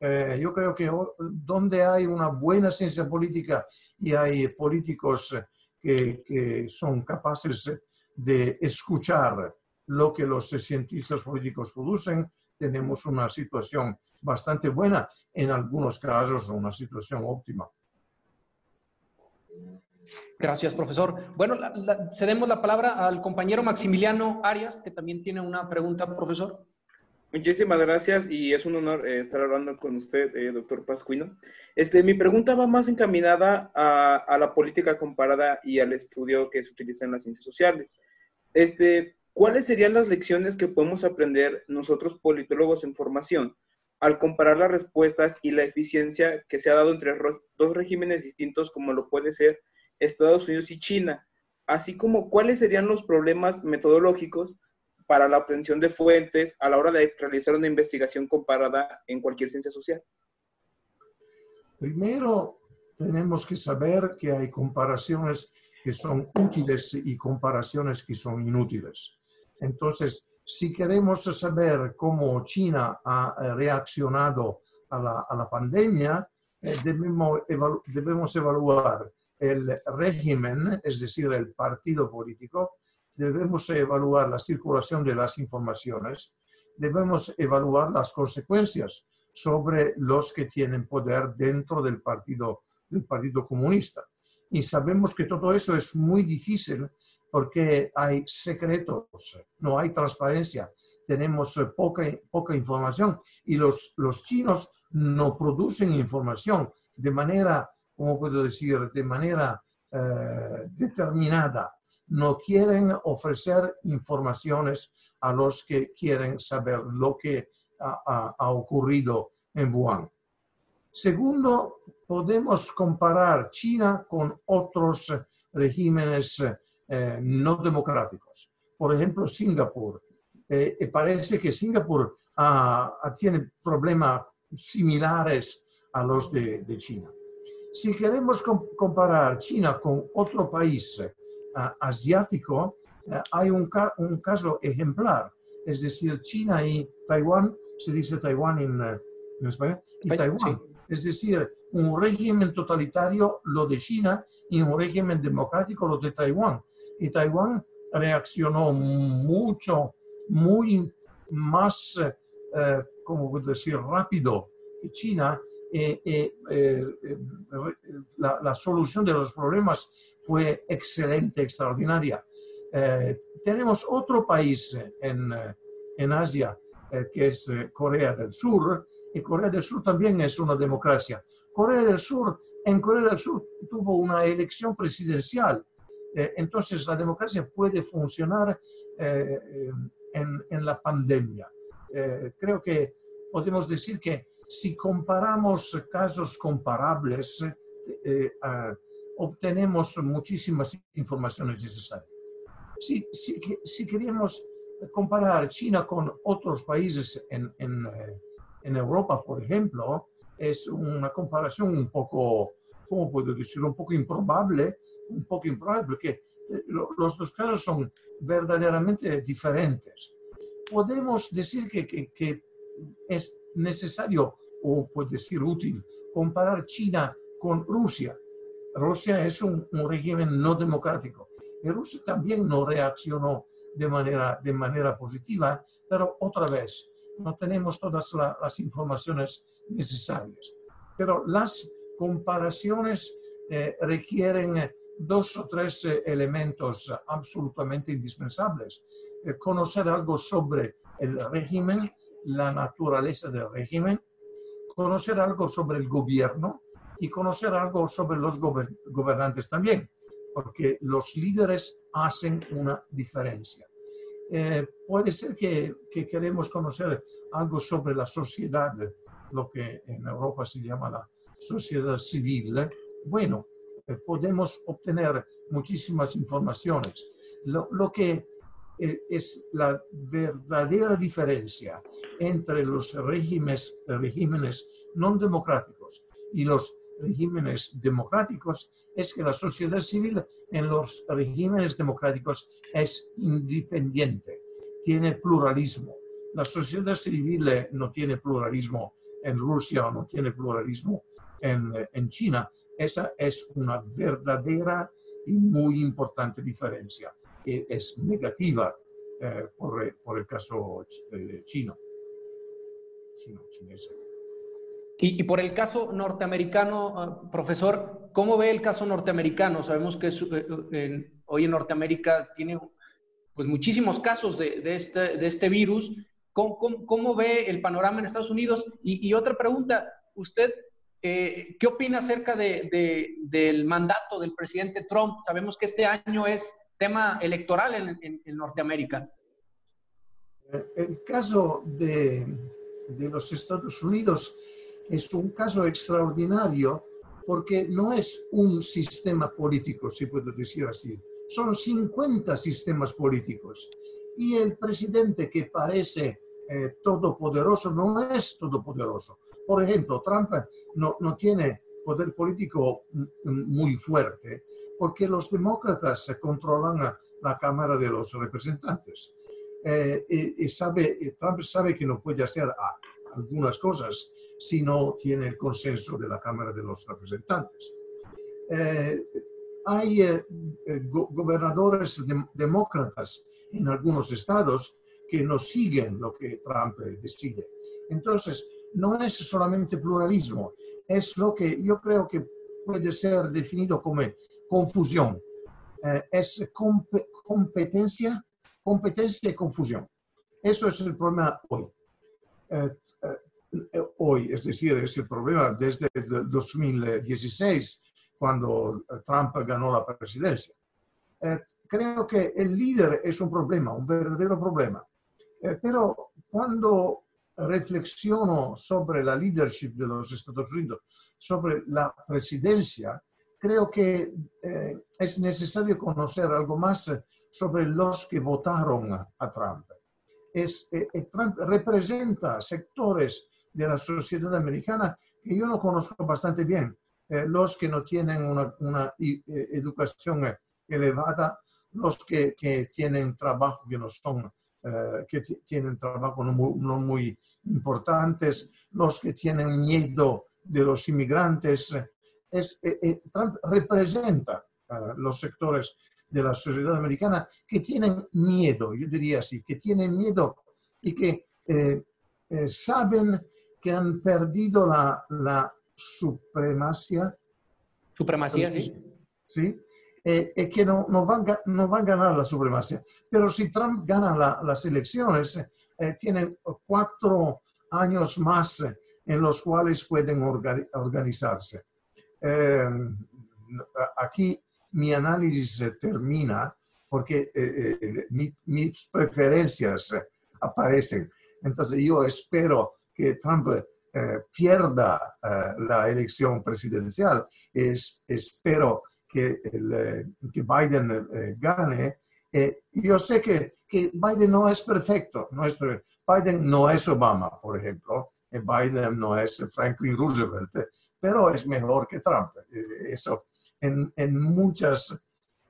Eh, 0.00 0.38
yo 0.40 0.52
creo 0.52 0.74
que 0.74 0.90
donde 1.18 1.82
hay 1.82 2.06
una 2.06 2.28
buena 2.28 2.70
ciencia 2.70 3.08
política 3.08 3.66
y 3.98 4.14
hay 4.14 4.48
políticos 4.48 5.36
que, 5.80 6.22
que 6.26 6.66
son 6.68 7.02
capaces 7.02 7.80
de 8.16 8.58
escuchar 8.60 9.54
lo 9.86 10.12
que 10.12 10.26
los 10.26 10.48
cientistas 10.48 11.22
políticos 11.22 11.72
producen, 11.72 12.30
tenemos 12.64 13.04
una 13.04 13.28
situación 13.28 13.98
bastante 14.22 14.70
buena, 14.70 15.06
en 15.34 15.50
algunos 15.50 15.98
casos 15.98 16.48
una 16.48 16.72
situación 16.72 17.22
óptima. 17.26 17.68
Gracias, 20.38 20.72
profesor. 20.72 21.34
Bueno, 21.36 21.56
cedemos 22.18 22.48
la 22.48 22.62
palabra 22.62 23.06
al 23.06 23.20
compañero 23.20 23.62
Maximiliano 23.62 24.40
Arias, 24.42 24.80
que 24.80 24.90
también 24.90 25.22
tiene 25.22 25.42
una 25.42 25.68
pregunta, 25.68 26.16
profesor. 26.16 26.64
Muchísimas 27.34 27.78
gracias 27.78 28.26
y 28.30 28.54
es 28.54 28.64
un 28.64 28.76
honor 28.76 29.06
eh, 29.06 29.20
estar 29.20 29.42
hablando 29.42 29.76
con 29.76 29.96
usted, 29.96 30.34
eh, 30.34 30.50
doctor 30.50 30.86
Pascuino. 30.86 31.36
Este, 31.76 32.02
mi 32.02 32.14
pregunta 32.14 32.54
va 32.54 32.66
más 32.66 32.88
encaminada 32.88 33.72
a, 33.74 34.16
a, 34.26 34.38
la 34.38 34.54
política 34.54 34.96
comparada 34.96 35.60
y 35.64 35.80
al 35.80 35.92
estudio 35.92 36.48
que 36.48 36.62
se 36.62 36.72
utiliza 36.72 37.04
en 37.04 37.12
las 37.12 37.24
ciencias 37.24 37.44
sociales. 37.44 37.90
Este, 38.54 39.16
¿Cuáles 39.34 39.66
serían 39.66 39.94
las 39.94 40.06
lecciones 40.06 40.56
que 40.56 40.68
podemos 40.68 41.02
aprender 41.02 41.64
nosotros 41.66 42.14
politólogos 42.14 42.84
en 42.84 42.94
formación 42.94 43.56
al 43.98 44.20
comparar 44.20 44.58
las 44.58 44.70
respuestas 44.70 45.36
y 45.42 45.50
la 45.50 45.64
eficiencia 45.64 46.44
que 46.48 46.60
se 46.60 46.70
ha 46.70 46.74
dado 46.74 46.92
entre 46.92 47.18
dos 47.58 47.74
regímenes 47.74 48.22
distintos 48.22 48.70
como 48.70 48.92
lo 48.92 49.08
puede 49.08 49.32
ser 49.32 49.60
Estados 49.98 50.46
Unidos 50.46 50.70
y 50.70 50.78
China? 50.78 51.26
Así 51.66 51.96
como 51.96 52.30
cuáles 52.30 52.60
serían 52.60 52.86
los 52.86 53.02
problemas 53.02 53.64
metodológicos 53.64 54.54
para 55.08 55.28
la 55.28 55.38
obtención 55.38 55.80
de 55.80 55.90
fuentes 55.90 56.56
a 56.60 56.68
la 56.68 56.78
hora 56.78 56.92
de 56.92 57.12
realizar 57.18 57.56
una 57.56 57.66
investigación 57.66 58.28
comparada 58.28 59.02
en 59.08 59.20
cualquier 59.20 59.50
ciencia 59.50 59.72
social. 59.72 60.00
Primero, 61.80 62.60
tenemos 62.96 63.44
que 63.44 63.56
saber 63.56 64.14
que 64.16 64.30
hay 64.30 64.48
comparaciones 64.48 65.52
que 65.82 65.92
son 65.92 66.30
útiles 66.36 66.94
y 66.94 67.16
comparaciones 67.16 68.04
que 68.06 68.14
son 68.14 68.46
inútiles. 68.46 69.18
Entonces, 69.60 70.28
si 70.44 70.72
queremos 70.72 71.24
saber 71.24 71.94
cómo 71.96 72.42
China 72.44 73.00
ha 73.04 73.34
eh, 73.40 73.54
reaccionado 73.54 74.60
a 74.90 74.98
la, 75.36 75.48
pandemia, 75.50 76.28
eh, 76.60 76.76
debemos, 76.84 77.40
debemos 77.86 78.36
evaluar 78.36 79.10
el 79.38 79.80
régimen, 79.96 80.80
es 80.82 81.00
decir, 81.00 81.32
el 81.32 81.52
partido 81.52 82.10
político, 82.10 82.76
debemos 83.14 83.68
evaluar 83.70 84.28
la 84.28 84.38
circulación 84.38 85.02
de 85.04 85.14
las 85.14 85.38
informaciones, 85.38 86.34
debemos 86.76 87.34
evaluar 87.38 87.90
las 87.90 88.12
consecuencias 88.12 89.06
sobre 89.32 89.94
los 89.96 90.32
que 90.32 90.44
tienen 90.44 90.86
poder 90.86 91.34
dentro 91.34 91.82
del 91.82 92.00
partido, 92.00 92.62
del 92.88 93.04
partido 93.04 93.46
comunista. 93.46 94.04
Y 94.50 94.62
sabemos 94.62 95.14
que 95.14 95.24
todo 95.24 95.52
eso 95.52 95.74
es 95.74 95.96
muy 95.96 96.22
difícil 96.22 96.88
porque 97.34 97.90
hay 97.96 98.22
secretos, 98.28 99.44
no 99.58 99.76
hay 99.76 99.90
transparencia, 99.90 100.70
tenemos 101.04 101.56
eh, 101.56 101.66
poca, 101.76 102.04
poca 102.30 102.54
información 102.54 103.20
y 103.44 103.56
los, 103.56 103.92
los 103.96 104.22
chinos 104.22 104.70
no 104.90 105.36
producen 105.36 105.92
información 105.94 106.72
de 106.94 107.10
manera, 107.10 107.68
¿cómo 107.96 108.20
puedo 108.20 108.44
decir?, 108.44 108.88
de 108.94 109.02
manera 109.02 109.60
eh, 109.90 110.68
determinada. 110.68 111.74
No 112.06 112.38
quieren 112.38 112.92
ofrecer 113.02 113.78
informaciones 113.82 114.94
a 115.18 115.32
los 115.32 115.66
que 115.66 115.92
quieren 115.92 116.38
saber 116.38 116.84
lo 116.84 117.18
que 117.18 117.48
ha, 117.80 118.36
ha 118.38 118.50
ocurrido 118.50 119.32
en 119.54 119.74
Wuhan. 119.74 120.08
Segundo, 120.92 121.80
podemos 122.06 122.70
comparar 122.70 123.50
China 123.50 124.06
con 124.08 124.40
otros 124.46 125.12
regímenes 125.52 126.40
eh, 126.88 127.18
no 127.22 127.56
democráticos. 127.56 128.50
Por 128.76 128.94
ejemplo, 128.94 129.26
Singapur. 129.26 130.02
y 130.48 130.86
parece 130.86 131.38
que 131.40 131.50
Singapur 131.50 132.16
ah, 132.36 132.98
ah, 133.02 133.14
tiene 133.14 133.50
problemas 133.62 134.22
similares 134.52 135.64
a 135.92 136.04
los 136.04 136.30
de, 136.30 136.76
China. 136.76 137.10
Si 137.72 137.94
queremos 137.94 138.44
comparar 138.76 139.38
China 139.38 139.80
con 139.80 140.04
otro 140.14 140.50
país 140.50 141.02
asiático, 141.80 142.76
hay 143.32 143.50
un, 143.50 143.70
un, 143.98 144.20
caso 144.20 144.58
ejemplar, 144.62 145.32
es 145.64 145.82
decir, 145.82 146.20
China 146.20 146.66
y 146.66 146.88
Taiwán, 147.08 147.56
se 147.78 147.92
dice 147.92 148.18
Taiwán 148.18 148.58
en, 148.58 148.80
en 149.40 149.48
español, 149.48 149.80
y 150.02 150.08
Taiwán. 150.10 150.60
Es 150.88 151.04
decir, 151.04 151.48
un 151.72 152.00
régimen 152.00 152.52
totalitario 152.52 153.40
lo 153.44 153.66
de 153.66 153.78
China 153.78 154.24
y 154.50 154.62
un 154.62 154.78
régimen 154.78 155.20
democrático 155.20 155.88
lo 155.88 155.98
de 155.98 156.12
Taiwán. 156.12 156.62
Y 156.98 157.10
Taiwán 157.10 157.64
reaccionó 157.92 158.72
mucho, 158.72 159.94
muy 160.28 160.92
más, 161.30 161.96
eh, 161.98 162.82
como 163.04 163.38
decir, 163.40 163.76
rápido 163.76 164.50
que 164.80 164.90
China. 164.90 165.40
Eh, 165.76 166.00
eh, 166.04 166.86
la, 168.18 168.38
la, 168.40 168.54
solución 168.54 169.04
de 169.04 169.12
los 169.12 169.32
problemas 169.32 169.90
fue 170.20 170.64
excelente, 170.68 171.42
extraordinaria. 171.42 172.24
tenemos 173.44 173.84
otro 173.88 174.24
país 174.24 174.78
en, 175.00 175.32
en 175.98 176.12
Asia, 176.12 176.56
que 177.12 177.26
es 177.26 177.50
Corea 177.72 178.14
del 178.14 178.32
Sur, 178.32 178.86
y 179.14 179.20
Corea 179.20 179.50
del 179.50 179.62
Sur 179.62 179.82
también 179.82 180.20
es 180.20 180.38
una 180.38 180.54
democracia. 180.54 181.24
Corea 181.52 181.82
del 181.82 181.98
Sur, 181.98 182.40
en 182.64 182.80
Corea 182.80 183.08
del 183.10 183.18
Sur 183.18 183.44
tuvo 183.68 183.96
una 183.96 184.24
elección 184.24 184.74
presidencial, 184.74 185.56
eh, 185.58 185.73
entonces 186.14 186.86
la 186.86 186.96
democracia 186.96 187.48
puede 187.48 187.82
funcionar 187.82 188.60
eh, 188.98 189.40
en, 190.12 190.44
en, 190.48 190.64
la 190.64 190.80
pandemia. 190.80 191.50
Eh, 191.92 192.32
creo 192.38 192.62
que 192.62 192.94
podemos 193.32 193.68
decir 193.68 193.98
que 193.98 194.28
si 194.48 194.76
comparamos 194.76 195.86
casos 195.90 196.38
comparables, 196.38 197.44
obtenemos 199.18 199.96
muchísimas 199.98 200.78
informaciones 200.94 201.62
necesarias. 201.62 202.08
Si, 202.78 203.08
si, 203.12 203.40
si, 203.64 203.86
queremos 203.86 204.46
comparar 204.92 205.48
China 205.48 205.86
con 205.86 206.12
otros 206.24 206.62
países 206.62 207.26
en, 207.30 207.52
en 207.58 207.88
en 208.64 208.76
Europa, 208.76 209.22
por 209.22 209.42
ejemplo, 209.42 210.08
es 210.36 210.66
una 210.68 211.12
comparación 211.12 211.76
un 211.76 211.90
poco, 211.90 212.54
¿cómo 212.88 213.12
puedo 213.12 213.34
decirlo? 213.34 213.68
Un 213.68 213.74
poco 213.74 213.92
improbable, 213.92 214.78
un 215.08 215.24
poco 215.24 215.48
improbable, 215.48 215.84
porque 215.86 216.08
eh, 216.08 216.64
los 216.68 217.16
dos 217.16 217.30
casos 217.32 217.62
son 217.62 217.92
verdaderamente 218.20 219.22
diferentes. 219.22 220.14
Podemos 220.70 221.30
decir 221.32 221.68
que, 221.68 221.86
que, 221.86 222.42
es 223.08 223.40
necesario, 223.54 224.38
o 224.62 224.88
puede 224.88 225.10
decir 225.10 225.42
útil, 225.42 225.84
comparar 226.12 226.64
China 226.64 227.16
con 227.38 227.64
Rusia. 227.64 228.18
Rusia 228.74 229.24
es 229.24 229.42
un, 229.42 229.68
un, 229.70 229.88
régimen 229.88 230.40
no 230.40 230.54
democrático 230.54 231.28
y 231.62 231.68
Rusia 231.68 232.00
también 232.04 232.48
no 232.48 232.66
reaccionó 232.66 233.46
de 233.74 233.88
manera, 233.88 234.40
de 234.42 234.52
manera 234.52 234.98
positiva, 234.98 235.64
pero 235.88 236.16
otra 236.20 236.46
vez, 236.46 236.90
no 237.18 237.36
tenemos 237.36 237.78
todas 237.78 238.12
las 238.40 238.60
informaciones 238.60 239.46
necesarias. 239.68 240.52
Pero 240.98 241.24
las 241.26 241.72
comparaciones 241.98 243.12
eh, 243.50 243.76
requieren 243.80 244.56
dos 244.98 245.36
o 245.36 245.48
tres 245.48 245.84
eh, 245.84 246.02
elementos 246.06 246.92
absolutamente 247.06 247.92
indispensables. 247.92 248.84
Eh, 249.24 249.36
conocer 249.38 249.88
algo 249.88 250.18
sobre 250.18 250.76
el 250.98 251.18
régimen, 251.30 251.90
la 252.24 252.52
naturaleza 252.52 253.30
del 253.30 253.50
régimen, 253.50 254.00
conocer 254.74 255.20
algo 255.20 255.48
sobre 255.48 255.78
el 255.78 255.88
gobierno 255.88 256.62
y 256.98 257.08
conocer 257.08 257.52
algo 257.54 257.88
sobre 257.88 258.18
los 258.18 258.38
gobernantes 258.38 259.48
también, 259.48 259.90
porque 260.32 260.78
los 260.82 261.16
líderes 261.16 261.82
hacen 261.92 262.44
una 262.50 262.82
diferencia. 262.90 263.66
Eh, 264.30 264.66
puede 264.86 265.12
ser 265.12 265.36
que, 265.36 265.74
que, 265.90 266.06
queremos 266.06 266.48
conocer 266.48 267.04
algo 267.32 267.60
sobre 267.60 267.94
la 267.94 268.06
sociedad, 268.06 268.72
lo 269.32 269.50
que 269.50 269.82
en 269.86 270.06
Europa 270.06 270.44
se 270.46 270.60
llama 270.60 270.90
la 270.90 271.08
sociedad 271.38 271.98
civil. 271.98 272.68
Bueno, 273.04 273.46
podemos 274.06 274.62
obtener 274.66 275.26
muchísimas 275.50 276.16
informaciones. 276.16 277.06
Lo, 277.44 277.68
lo 277.72 277.92
que 277.92 278.26
eh, 278.78 279.02
es 279.08 279.48
la 279.52 279.80
verdadera 279.92 280.96
diferencia 280.96 281.80
entre 282.18 282.64
los 282.64 282.94
regímenes, 282.94 283.82
regímenes 283.86 284.68
no 284.94 285.16
democráticos 285.16 286.06
y 286.32 286.44
los 286.44 286.74
regímenes 287.00 287.80
democráticos 287.80 288.72
es 288.94 289.12
que 289.14 289.22
la 289.22 289.32
sociedad 289.32 289.80
civil 289.80 290.22
en 290.50 290.68
los 290.68 291.04
regímenes 291.08 291.76
democráticos 291.76 292.48
es 292.72 293.12
independiente, 293.16 294.40
tiene 294.84 295.12
pluralismo. 295.12 295.96
La 296.34 296.44
sociedad 296.44 296.94
civil 296.94 297.48
eh, 297.48 297.68
no 297.72 297.92
tiene 297.92 298.16
pluralismo 298.16 298.94
en 299.22 299.38
Rusia 299.38 299.86
o 299.86 299.90
no 299.92 300.06
tiene 300.06 300.32
pluralismo 300.32 301.04
en, 301.40 301.74
eh, 301.74 301.88
en 301.92 302.08
China. 302.08 302.50
Esa 302.78 303.12
es 303.18 303.52
una 303.54 303.80
verdadera 303.80 304.90
y 305.26 305.32
muy 305.32 305.80
importante 305.80 306.42
diferencia. 306.42 307.14
Y 307.44 307.66
es 307.72 307.98
negativa 307.98 308.74
eh, 309.20 309.48
por, 309.56 309.96
por, 310.02 310.18
el 310.18 310.26
caso 310.26 310.86
chino, 311.44 311.76
chino 313.14 313.40
chinés. 313.50 313.94
Y, 314.98 315.22
por 315.24 315.40
el 315.40 315.54
caso 315.54 315.92
norteamericano, 315.92 316.94
ah, 316.96 317.30
profesor, 317.30 318.10
¿cómo 318.12 318.36
ve 318.36 318.50
el 318.50 318.62
caso 318.62 318.86
norteamericano? 318.86 319.64
Sabemos 319.64 319.96
que 319.96 320.08
eh, 320.08 320.46
eh, 320.72 321.12
hoy 321.26 321.44
en 321.44 321.50
Norteamérica 321.50 322.30
tiene 322.36 322.58
pues, 323.34 323.48
muchísimos 323.48 323.98
casos 324.00 324.38
de, 324.38 324.62
este, 324.64 325.18
de 325.18 325.26
este, 325.26 325.48
virus. 325.48 325.92
¿Cómo, 326.32 326.86
cómo, 326.86 327.14
ve 327.14 327.46
el 327.46 327.60
panorama 327.60 327.98
en 327.98 328.06
Estados 328.06 328.30
Unidos? 328.30 328.64
Y, 328.82 329.12
otra 329.14 329.36
pregunta, 329.36 329.92
¿usted 330.14 330.52
eh, 331.04 331.56
qué 331.60 331.66
opina 331.66 331.98
acerca 331.98 332.34
de, 332.34 333.18
del 333.22 333.64
mandato 333.66 334.18
del 334.18 334.34
presidente 334.34 334.86
Trump? 334.88 335.18
Sabemos 335.24 335.58
que 335.58 335.66
este 335.66 335.84
año 335.84 336.26
es 336.26 336.54
tema 336.78 337.18
electoral 337.20 337.98
en, 338.00 338.22
en 338.24 338.36
Norteamérica. 338.36 339.10
El 340.76 341.04
caso 341.04 341.62
de, 341.66 342.26
de 342.88 343.08
los 343.10 343.32
Estados 343.32 343.82
Unidos 343.82 344.36
es 344.88 345.12
un 345.12 345.30
caso 345.30 345.66
extraordinario 345.66 346.86
porque 347.26 347.66
no 347.68 347.92
es 347.92 348.26
un 348.32 348.62
sistema 348.62 349.28
político, 349.28 349.90
si 349.90 350.06
puedo 350.06 350.32
decir 350.32 350.66
así. 350.66 350.98
Son 351.28 351.54
50 351.54 352.36
sistemas 352.36 352.92
políticos. 352.92 353.70
Y 354.16 354.36
el 354.36 354.56
presidente 354.56 355.28
que 355.30 355.46
parece 355.46 356.20
eh, 356.48 356.76
todopoderoso 356.82 357.70
no 357.70 358.10
es 358.10 358.38
todopoderoso. 358.38 359.18
Por 359.46 359.62
ejemplo, 359.62 360.02
Trump 360.02 360.30
no, 360.74 360.96
no 361.00 361.16
tiene 361.16 361.62
poder 361.84 362.14
político 362.14 362.86
muy 363.24 363.74
fuerte 363.76 364.44
porque 364.78 365.06
los 365.06 365.30
demócratas 365.30 366.16
controlan 366.20 366.78
la 367.22 367.38
Cámara 367.38 367.76
de 367.76 367.90
los 367.90 368.12
Representantes. 368.12 369.14
Eh, 369.64 370.04
y, 370.38 370.48
sabe, 370.48 371.16
Trump 371.18 371.40
sabe 371.42 371.74
que 371.74 371.86
no 371.86 372.02
puede 372.02 372.22
hacer 372.22 372.50
algunas 373.14 373.58
cosas 373.58 374.12
si 374.38 374.62
no 374.62 374.96
tiene 375.00 375.28
el 375.28 375.38
consenso 375.38 375.96
de 375.96 376.08
la 376.08 376.20
Cámara 376.20 376.52
de 376.52 376.62
los 376.62 376.86
Representantes. 376.86 377.72
Eh, 378.50 379.06
hay 379.66 380.02
eh, 380.02 380.26
eh, 380.66 380.80
gobernadores 380.84 382.04
demócratas 382.34 383.24
en 383.52 383.68
algunos 383.68 384.12
estados 384.12 384.78
que 385.08 385.22
no 385.22 385.38
siguen 385.38 385.98
lo 385.98 386.12
que 386.12 386.38
Trump 386.44 386.78
decide. 387.00 387.48
Entonces, 387.88 388.46
no 388.74 389.00
es 389.00 389.14
solamente 389.14 389.78
pluralismo, 389.78 390.52
es 390.86 391.16
lo 391.16 391.34
que 391.34 391.62
yo 391.62 391.80
creo 391.80 392.06
que 392.06 392.26
puede 392.64 392.92
ser 392.92 393.30
definido 393.30 393.82
como 393.82 394.02
confusión. 394.48 395.20
es 396.10 396.50
competencia, 397.24 398.24
competencia 398.62 399.30
y 399.30 399.34
confusión. 399.34 399.88
Eso 400.42 400.68
es 400.68 400.80
el 400.80 400.96
problema 400.96 401.40
hoy. 401.48 401.66
Eh, 403.72 403.82
hoy, 403.98 404.32
es 404.32 404.44
decir, 404.44 404.76
es 404.78 404.96
el 404.98 405.06
problema 405.06 405.52
desde 405.52 405.88
el 405.94 406.28
2016, 406.28 407.82
cuando 408.18 408.84
eh, 408.90 408.94
Trump 409.06 409.36
ganó 409.46 409.72
la 409.72 409.86
presidencia. 409.86 410.54
Eh, 411.20 411.40
creo 411.66 412.06
que 412.06 412.32
el 412.36 412.56
líder 412.56 413.00
es 413.04 413.20
un 413.20 413.30
problema, 413.30 413.72
un 413.72 413.86
verdadero 413.86 414.38
problema. 414.38 414.84
pero 415.62 416.12
cuando 416.28 417.03
reflexiono 417.36 418.56
sobre 418.56 419.02
la 419.02 419.16
leadership 419.16 419.72
de 419.74 419.86
los 419.86 420.12
Estados 420.12 420.50
Unidos, 420.52 420.80
sobre 421.16 421.62
la 421.66 421.94
presidencia, 422.06 423.02
creo 423.38 423.70
que 423.70 424.12
es 424.98 425.18
necesario 425.18 425.76
conocer 425.78 426.26
algo 426.26 426.56
más 426.56 426.90
sobre 427.30 427.66
los 427.66 428.06
que 428.06 428.20
votaron 428.20 428.92
a 428.92 429.30
Trump. 429.30 429.66
es, 430.32 430.70
Trump 431.12 431.38
representa 431.38 432.40
sectores 432.40 433.28
de 433.52 433.68
la 433.68 433.78
sociedad 433.78 434.34
americana 434.34 434.96
que 435.22 435.36
yo 435.36 435.46
no 435.46 435.58
conozco 435.58 436.04
bastante 436.04 436.44
bien. 436.44 436.76
los 437.08 437.58
que 437.58 437.68
no 437.68 437.82
tienen 437.82 438.24
una, 438.24 438.54
una 438.60 438.94
educación 438.98 440.24
elevada, 440.66 441.38
los 441.72 442.04
que, 442.04 442.34
que, 442.34 442.66
tienen 442.66 443.16
trabajo 443.16 443.62
que 443.68 443.78
no 443.78 443.88
son, 443.88 444.30
que 445.06 445.20
tienen 445.44 445.76
trabajo 445.76 446.24
no 446.24 446.32
muy, 446.32 446.54
no 446.58 446.78
muy 446.78 447.18
importantes, 447.44 448.50
los 448.72 449.00
que 449.00 449.12
tienen 449.12 449.60
miedo 449.60 450.26
de 450.42 450.62
los 450.62 450.88
inmigrantes. 450.88 451.76
Es, 452.30 452.60
Trump 453.12 453.36
representa 453.42 454.46
los 454.96 455.20
sectores 455.20 455.76
de 456.08 456.22
la 456.22 456.34
sociedad 456.34 456.76
americana 456.76 457.28
que 457.46 457.60
tienen 457.60 458.06
miedo, 458.12 458.72
yo 458.74 458.86
diría 458.88 459.18
así, 459.18 459.42
que 459.42 459.56
tienen 459.56 459.98
miedo 459.98 460.36
y 460.80 460.94
que 460.94 461.26
eh, 461.46 461.82
eh, 462.28 462.48
saben 462.48 463.20
que 463.60 463.72
han 463.72 464.00
perdido 464.00 464.66
la, 464.66 465.04
la 465.08 465.52
supremacia. 465.74 467.16
Supremacía, 467.92 468.48
sí. 468.48 468.72
Sí, 469.26 469.60
eh, 470.04 470.32
y 470.36 470.48
que 470.48 470.64
no, 470.64 470.86
no, 470.88 471.06
van, 471.06 471.24
van 471.24 471.82
a 471.82 471.82
ganar 471.82 472.16
la 472.16 472.24
supremacia. 472.24 472.82
Pero 473.10 473.28
si 473.28 473.50
Trump 473.50 473.84
gana 473.86 474.42
las 474.42 474.64
elecciones, 474.66 475.42
tienen 475.98 476.38
cuatro 476.66 477.40
años 477.70 478.18
más 478.18 478.64
en 479.06 479.20
los 479.20 479.42
cuales 479.42 479.84
pueden 479.86 480.22
organizarse. 480.22 481.64
aquí 483.96 484.40
mi 484.72 484.92
análisis 484.92 485.64
termina 485.80 486.54
porque 486.88 487.30
eh, 487.34 487.78
eh, 487.80 488.32
mis 488.46 488.88
preferencias 488.92 489.94
aparecen. 490.40 491.10
Entonces 491.42 491.82
yo 491.82 492.04
espero 492.04 492.74
que 492.94 493.16
Trump 493.16 493.48
eh, 493.92 494.20
pierda 494.32 495.16
la 495.58 495.88
elección 495.88 496.42
presidencial, 496.42 497.26
es, 497.52 498.02
espero 498.06 498.82
que, 499.14 499.40
que 500.32 500.42
Biden 500.42 501.36
gane. 501.38 501.98
yo 502.72 502.98
sé 502.98 503.22
que, 503.22 503.54
que, 503.68 503.90
Biden 503.94 504.32
no 504.32 504.48
es 504.48 504.62
perfecto, 504.62 505.28
no 505.30 505.42
Biden 505.42 506.50
no 506.50 506.68
es 506.68 506.88
Obama, 506.88 507.40
por 507.40 507.58
ejemplo, 507.58 508.10
Biden 508.30 508.98
no 508.98 509.16
es 509.16 509.48
Franklin 509.54 509.96
Roosevelt, 509.96 510.50
pero 510.98 511.30
es 511.30 511.46
mejor 511.46 511.86
que 511.86 512.00
Trump. 512.00 512.32
Eso 512.86 513.26
en, 513.96 514.20
muchas 514.20 514.96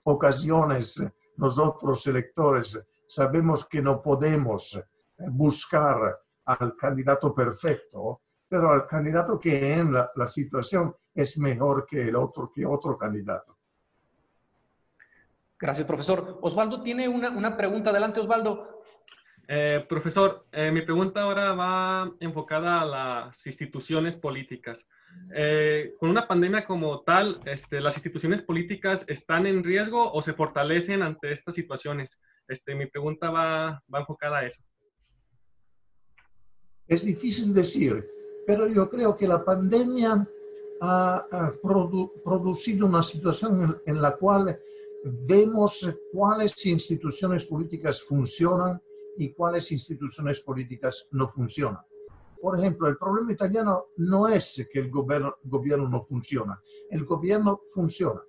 ocasiones 0.04 1.02
nosotros 1.36 2.06
electores 2.06 2.78
sabemos 3.06 3.66
que 3.66 3.82
no 3.82 4.00
podemos 4.00 4.80
buscar 5.30 6.20
al 6.44 6.76
candidato 6.76 7.34
perfecto, 7.34 8.20
pero 8.48 8.70
al 8.70 8.86
candidato 8.86 9.38
que 9.38 9.74
en 9.74 9.92
la, 9.92 10.26
situación 10.26 10.94
es 11.14 11.38
mejor 11.38 11.86
que 11.86 12.08
el 12.08 12.16
otro, 12.16 12.50
que 12.52 12.64
otro 12.64 12.96
candidato. 12.96 13.53
Gracias, 15.64 15.86
profesor. 15.86 16.38
Osvaldo 16.42 16.82
tiene 16.82 17.08
una, 17.08 17.30
una 17.30 17.56
pregunta. 17.56 17.88
Adelante, 17.88 18.20
Osvaldo. 18.20 18.82
Eh, 19.48 19.82
profesor, 19.88 20.44
eh, 20.52 20.70
mi 20.70 20.82
pregunta 20.82 21.22
ahora 21.22 21.54
va 21.54 22.12
enfocada 22.20 22.82
a 22.82 22.84
las 22.84 23.46
instituciones 23.46 24.14
políticas. 24.14 24.86
Eh, 25.34 25.94
con 25.98 26.10
una 26.10 26.28
pandemia 26.28 26.66
como 26.66 27.00
tal, 27.00 27.40
este, 27.46 27.80
¿las 27.80 27.94
instituciones 27.94 28.42
políticas 28.42 29.06
están 29.08 29.46
en 29.46 29.64
riesgo 29.64 30.12
o 30.12 30.20
se 30.20 30.34
fortalecen 30.34 31.00
ante 31.00 31.32
estas 31.32 31.54
situaciones? 31.54 32.20
Este, 32.46 32.74
mi 32.74 32.84
pregunta 32.84 33.30
va, 33.30 33.82
va 33.92 34.00
enfocada 34.00 34.40
a 34.40 34.44
eso. 34.44 34.62
Es 36.86 37.06
difícil 37.06 37.54
decir, 37.54 38.06
pero 38.46 38.68
yo 38.68 38.90
creo 38.90 39.16
que 39.16 39.26
la 39.26 39.42
pandemia 39.42 40.28
ha, 40.82 41.52
producido 41.62 42.86
una 42.86 43.02
situación 43.02 43.80
en 43.86 44.02
la 44.02 44.14
cual 44.16 44.58
vemos 45.04 45.90
cuáles 46.12 46.64
instituciones 46.66 47.46
políticas 47.46 48.02
funcionan 48.02 48.80
y 49.16 49.32
cuáles 49.32 49.70
instituciones 49.70 50.40
políticas 50.40 51.08
no 51.12 51.28
funcionan. 51.28 51.82
Por 52.40 52.58
ejemplo, 52.58 52.88
el 52.88 52.96
problema 52.96 53.32
italiano 53.32 53.86
no 53.98 54.28
es 54.28 54.68
que 54.70 54.78
el 54.78 54.90
gobierno, 54.90 55.36
gobierno 55.44 55.88
no 55.88 56.02
funciona, 56.02 56.60
el 56.90 57.04
gobierno 57.04 57.60
funciona. 57.72 58.22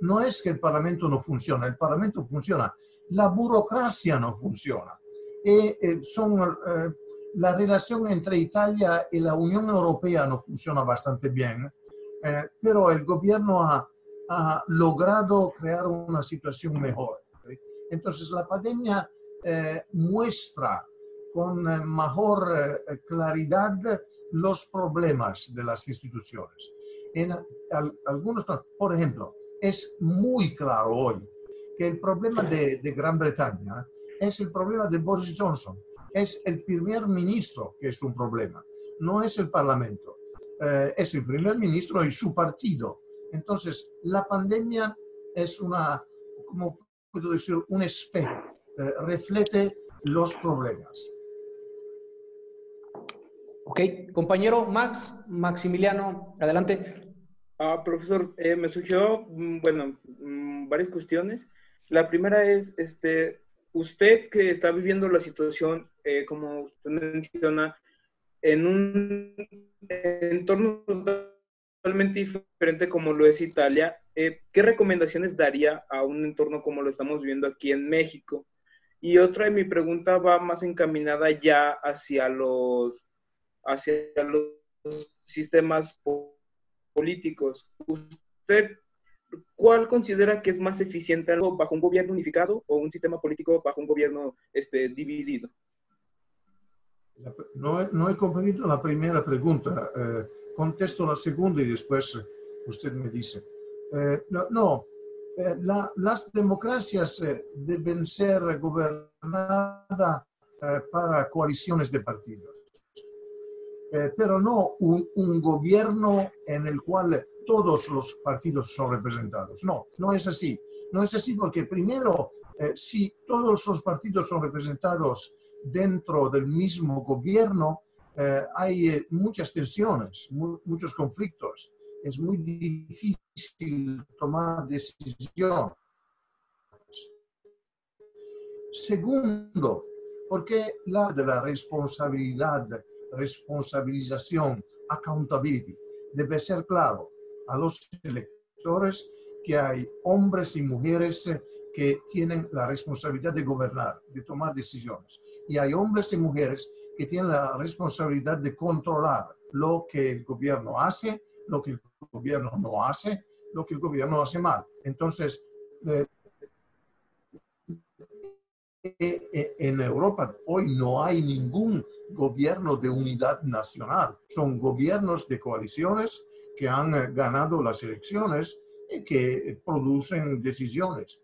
No 0.00 0.20
es 0.20 0.42
que 0.42 0.50
el 0.50 0.60
Parlamento 0.60 1.08
no 1.08 1.18
funciona, 1.20 1.66
el 1.66 1.76
Parlamento 1.76 2.24
funciona, 2.24 2.72
la 3.10 3.28
burocracia 3.28 4.18
no 4.18 4.34
funciona. 4.34 4.98
Y, 5.44 5.76
eh, 5.80 5.98
son, 6.02 6.40
eh, 6.40 6.92
la 7.34 7.54
relación 7.56 8.10
entre 8.10 8.38
Italia 8.38 9.08
y 9.10 9.20
la 9.20 9.34
Unión 9.34 9.68
Europea 9.68 10.26
no 10.26 10.40
funciona 10.40 10.82
bastante 10.82 11.28
bien, 11.28 11.70
eh, 12.22 12.44
pero 12.60 12.90
el 12.90 13.04
gobierno 13.04 13.62
ha, 13.62 13.88
ha, 14.28 14.62
logrado 14.68 15.52
crear 15.58 15.86
una 15.86 16.22
situación 16.22 16.80
mejor. 16.80 17.20
Entonces, 17.90 18.30
la 18.30 18.46
pandemia 18.46 19.10
eh, 19.44 19.82
muestra 19.92 20.84
con 21.32 21.60
eh, 21.70 21.78
mejor 21.84 22.48
eh, 22.56 23.00
claridad 23.06 23.72
los 24.32 24.66
problemas 24.66 25.54
de 25.54 25.64
las 25.64 25.86
instituciones. 25.88 26.70
En 27.14 27.32
algunos, 28.06 28.44
por 28.78 28.94
ejemplo, 28.94 29.34
es 29.60 29.96
muy 30.00 30.54
claro 30.54 30.94
hoy 30.94 31.28
que 31.78 31.88
el 31.88 32.00
problema 32.00 32.42
de, 32.42 32.80
Gran 32.94 33.18
Bretaña 33.18 33.86
es 34.20 34.40
el 34.40 34.52
problema 34.52 34.88
de 34.88 34.98
Boris 34.98 35.34
Johnson. 35.38 35.78
Es 36.12 36.42
el 36.44 36.64
primer 36.64 37.06
ministro 37.06 37.76
que 37.80 37.88
es 37.88 38.02
un 38.02 38.14
problema, 38.14 38.62
no 39.00 39.22
es 39.22 39.38
el 39.38 39.50
Parlamento. 39.50 40.16
es 40.96 41.14
el 41.14 41.24
primer 41.24 41.56
ministro 41.56 42.04
y 42.04 42.10
su 42.10 42.34
partido. 42.34 43.00
Entonces, 43.32 43.90
la 44.02 44.24
pandemia 44.24 44.96
es 45.34 45.60
una, 45.60 46.02
como 46.46 46.78
puedo 47.10 47.30
decir, 47.30 47.56
un 47.68 47.82
espejo 47.82 48.52
eh, 48.78 48.92
reflete 49.06 49.76
los 50.04 50.36
problemas. 50.36 51.10
Ok, 53.64 53.80
compañero 54.12 54.64
Max, 54.66 55.24
Maximiliano, 55.28 56.34
adelante. 56.40 57.08
Ah, 57.58 57.82
profesor, 57.84 58.32
eh, 58.38 58.56
me 58.56 58.68
surgió, 58.68 59.26
mm, 59.28 59.60
bueno, 59.60 59.98
mm, 60.04 60.68
varias 60.68 60.88
cuestiones. 60.88 61.46
La 61.88 62.08
primera 62.08 62.50
es, 62.50 62.72
este, 62.78 63.42
usted 63.72 64.30
que 64.30 64.50
está 64.50 64.70
viviendo 64.70 65.08
la 65.08 65.20
situación, 65.20 65.90
eh, 66.04 66.24
como 66.24 66.62
usted 66.62 66.90
menciona, 66.90 67.76
en 68.42 68.66
un 68.66 69.34
entorno 69.88 70.84
totalmente 71.88 72.20
diferente 72.20 72.88
como 72.88 73.14
lo 73.14 73.24
es 73.24 73.40
Italia, 73.40 73.96
¿qué 74.14 74.62
recomendaciones 74.62 75.36
daría 75.36 75.84
a 75.88 76.02
un 76.02 76.22
entorno 76.24 76.62
como 76.62 76.82
lo 76.82 76.90
estamos 76.90 77.22
viendo 77.22 77.46
aquí 77.46 77.72
en 77.72 77.88
México? 77.88 78.46
Y 79.00 79.16
otra 79.16 79.46
de 79.46 79.52
mi 79.52 79.64
pregunta 79.64 80.18
va 80.18 80.38
más 80.38 80.62
encaminada 80.62 81.30
ya 81.30 81.70
hacia 81.82 82.28
los, 82.28 83.06
hacia 83.64 84.02
los 84.24 85.10
sistemas 85.24 85.96
políticos. 86.92 87.66
¿Usted 87.86 88.78
cuál 89.54 89.88
considera 89.88 90.42
que 90.42 90.50
es 90.50 90.60
más 90.60 90.80
eficiente 90.82 91.34
bajo 91.56 91.74
un 91.74 91.80
gobierno 91.80 92.12
unificado 92.12 92.64
o 92.66 92.76
un 92.76 92.90
sistema 92.90 93.18
político 93.18 93.62
bajo 93.64 93.80
un 93.80 93.86
gobierno 93.86 94.36
este, 94.52 94.88
dividido? 94.88 95.48
No 97.54 97.88
no 97.88 98.10
he 98.10 98.16
comprendido 98.16 98.66
la 98.66 98.82
primera 98.82 99.24
pregunta. 99.24 99.90
Eh, 99.96 100.28
contesto 100.58 101.06
la 101.06 101.14
segunda 101.14 101.62
y 101.62 101.68
después 101.68 102.18
usted 102.66 102.92
me 102.92 103.08
dice. 103.10 103.46
Eh, 103.92 104.24
no, 104.50 104.86
eh, 105.36 105.56
las 105.96 106.32
democracias 106.32 107.22
eh, 107.22 107.46
deben 107.54 108.04
ser 108.08 108.58
gobernadas 108.58 110.24
eh, 110.60 110.80
para 110.90 111.30
coaliciones 111.30 111.92
de 111.92 112.00
partidos, 112.00 112.56
pero 114.16 114.40
no 114.40 114.74
un, 114.80 115.40
gobierno 115.40 116.32
en 116.44 116.66
el 116.66 116.82
cual 116.82 117.24
todos 117.46 117.88
los 117.88 118.14
partidos 118.24 118.74
son 118.74 118.90
representados. 118.90 119.62
No, 119.62 119.86
no 119.98 120.12
es 120.12 120.26
así. 120.26 120.60
No 120.92 121.04
es 121.04 121.14
así 121.14 121.34
porque 121.34 121.64
primero, 121.64 122.32
si 122.74 123.14
todos 123.26 123.66
los 123.66 123.82
partidos 123.82 124.28
son 124.28 124.42
representados 124.42 125.34
dentro 125.64 126.28
del 126.28 126.46
mismo 126.46 127.02
gobierno, 127.02 127.82
hay 128.56 129.06
muchas 129.10 129.52
tensiones, 129.52 130.28
muchos 130.30 130.92
conflictos 130.94 131.72
es 132.02 132.18
muy 132.18 132.36
difícil 132.38 134.04
tomar 134.18 134.66
decisiones. 134.66 135.76
Segundo, 138.72 139.84
porque 140.28 140.74
la 140.86 141.12
de 141.12 141.24
la 141.24 141.40
responsabilidad, 141.40 142.68
responsabilización, 143.12 144.64
accountability, 144.88 145.76
debe 146.12 146.38
ser 146.38 146.64
claro 146.66 147.10
a 147.48 147.58
los 147.58 147.88
electores 148.02 149.10
que 149.44 149.56
hay 149.56 149.88
hombres 150.04 150.56
y 150.56 150.62
mujeres 150.62 151.30
que 151.72 152.02
tienen 152.10 152.48
la 152.52 152.66
responsabilidad 152.66 153.32
de 153.32 153.42
gobernar, 153.42 154.00
de 154.12 154.22
tomar 154.22 154.54
decisiones. 154.54 155.20
y 155.48 155.56
hay 155.56 155.72
hombres 155.72 156.12
y 156.12 156.16
mujeres 156.18 156.70
que 156.98 157.06
tienen 157.06 157.30
la 157.30 157.56
responsabilidad 157.56 158.38
de 158.38 158.56
controlar 158.56 159.28
lo 159.52 159.86
que 159.88 160.10
el 160.10 160.24
gobierno 160.24 160.80
hace, 160.80 161.22
lo 161.46 161.62
que 161.62 161.70
el 161.70 161.80
gobierno 162.10 162.50
no 162.58 162.84
hace, 162.84 163.24
lo 163.54 163.64
que 163.64 163.74
el 163.74 163.80
gobierno 163.80 164.20
hace 164.20 164.40
mal. 164.40 164.66
Entonces, 164.82 165.40
eh, 165.86 166.06
eh, 168.82 169.28
eh, 169.32 169.56
en 169.60 169.80
Europa 169.80 170.36
hoy 170.46 170.74
no 170.76 171.02
hay 171.04 171.22
ningún 171.22 171.86
gobierno 172.10 172.76
de 172.76 172.90
unidad 172.90 173.42
nacional. 173.42 174.18
Son 174.28 174.58
gobiernos 174.58 175.28
de 175.28 175.38
coaliciones 175.38 176.26
que 176.56 176.68
han 176.68 177.14
ganado 177.14 177.62
las 177.62 177.80
elecciones 177.84 178.58
y 178.90 179.04
que 179.04 179.60
producen 179.64 180.42
decisiones. 180.42 181.22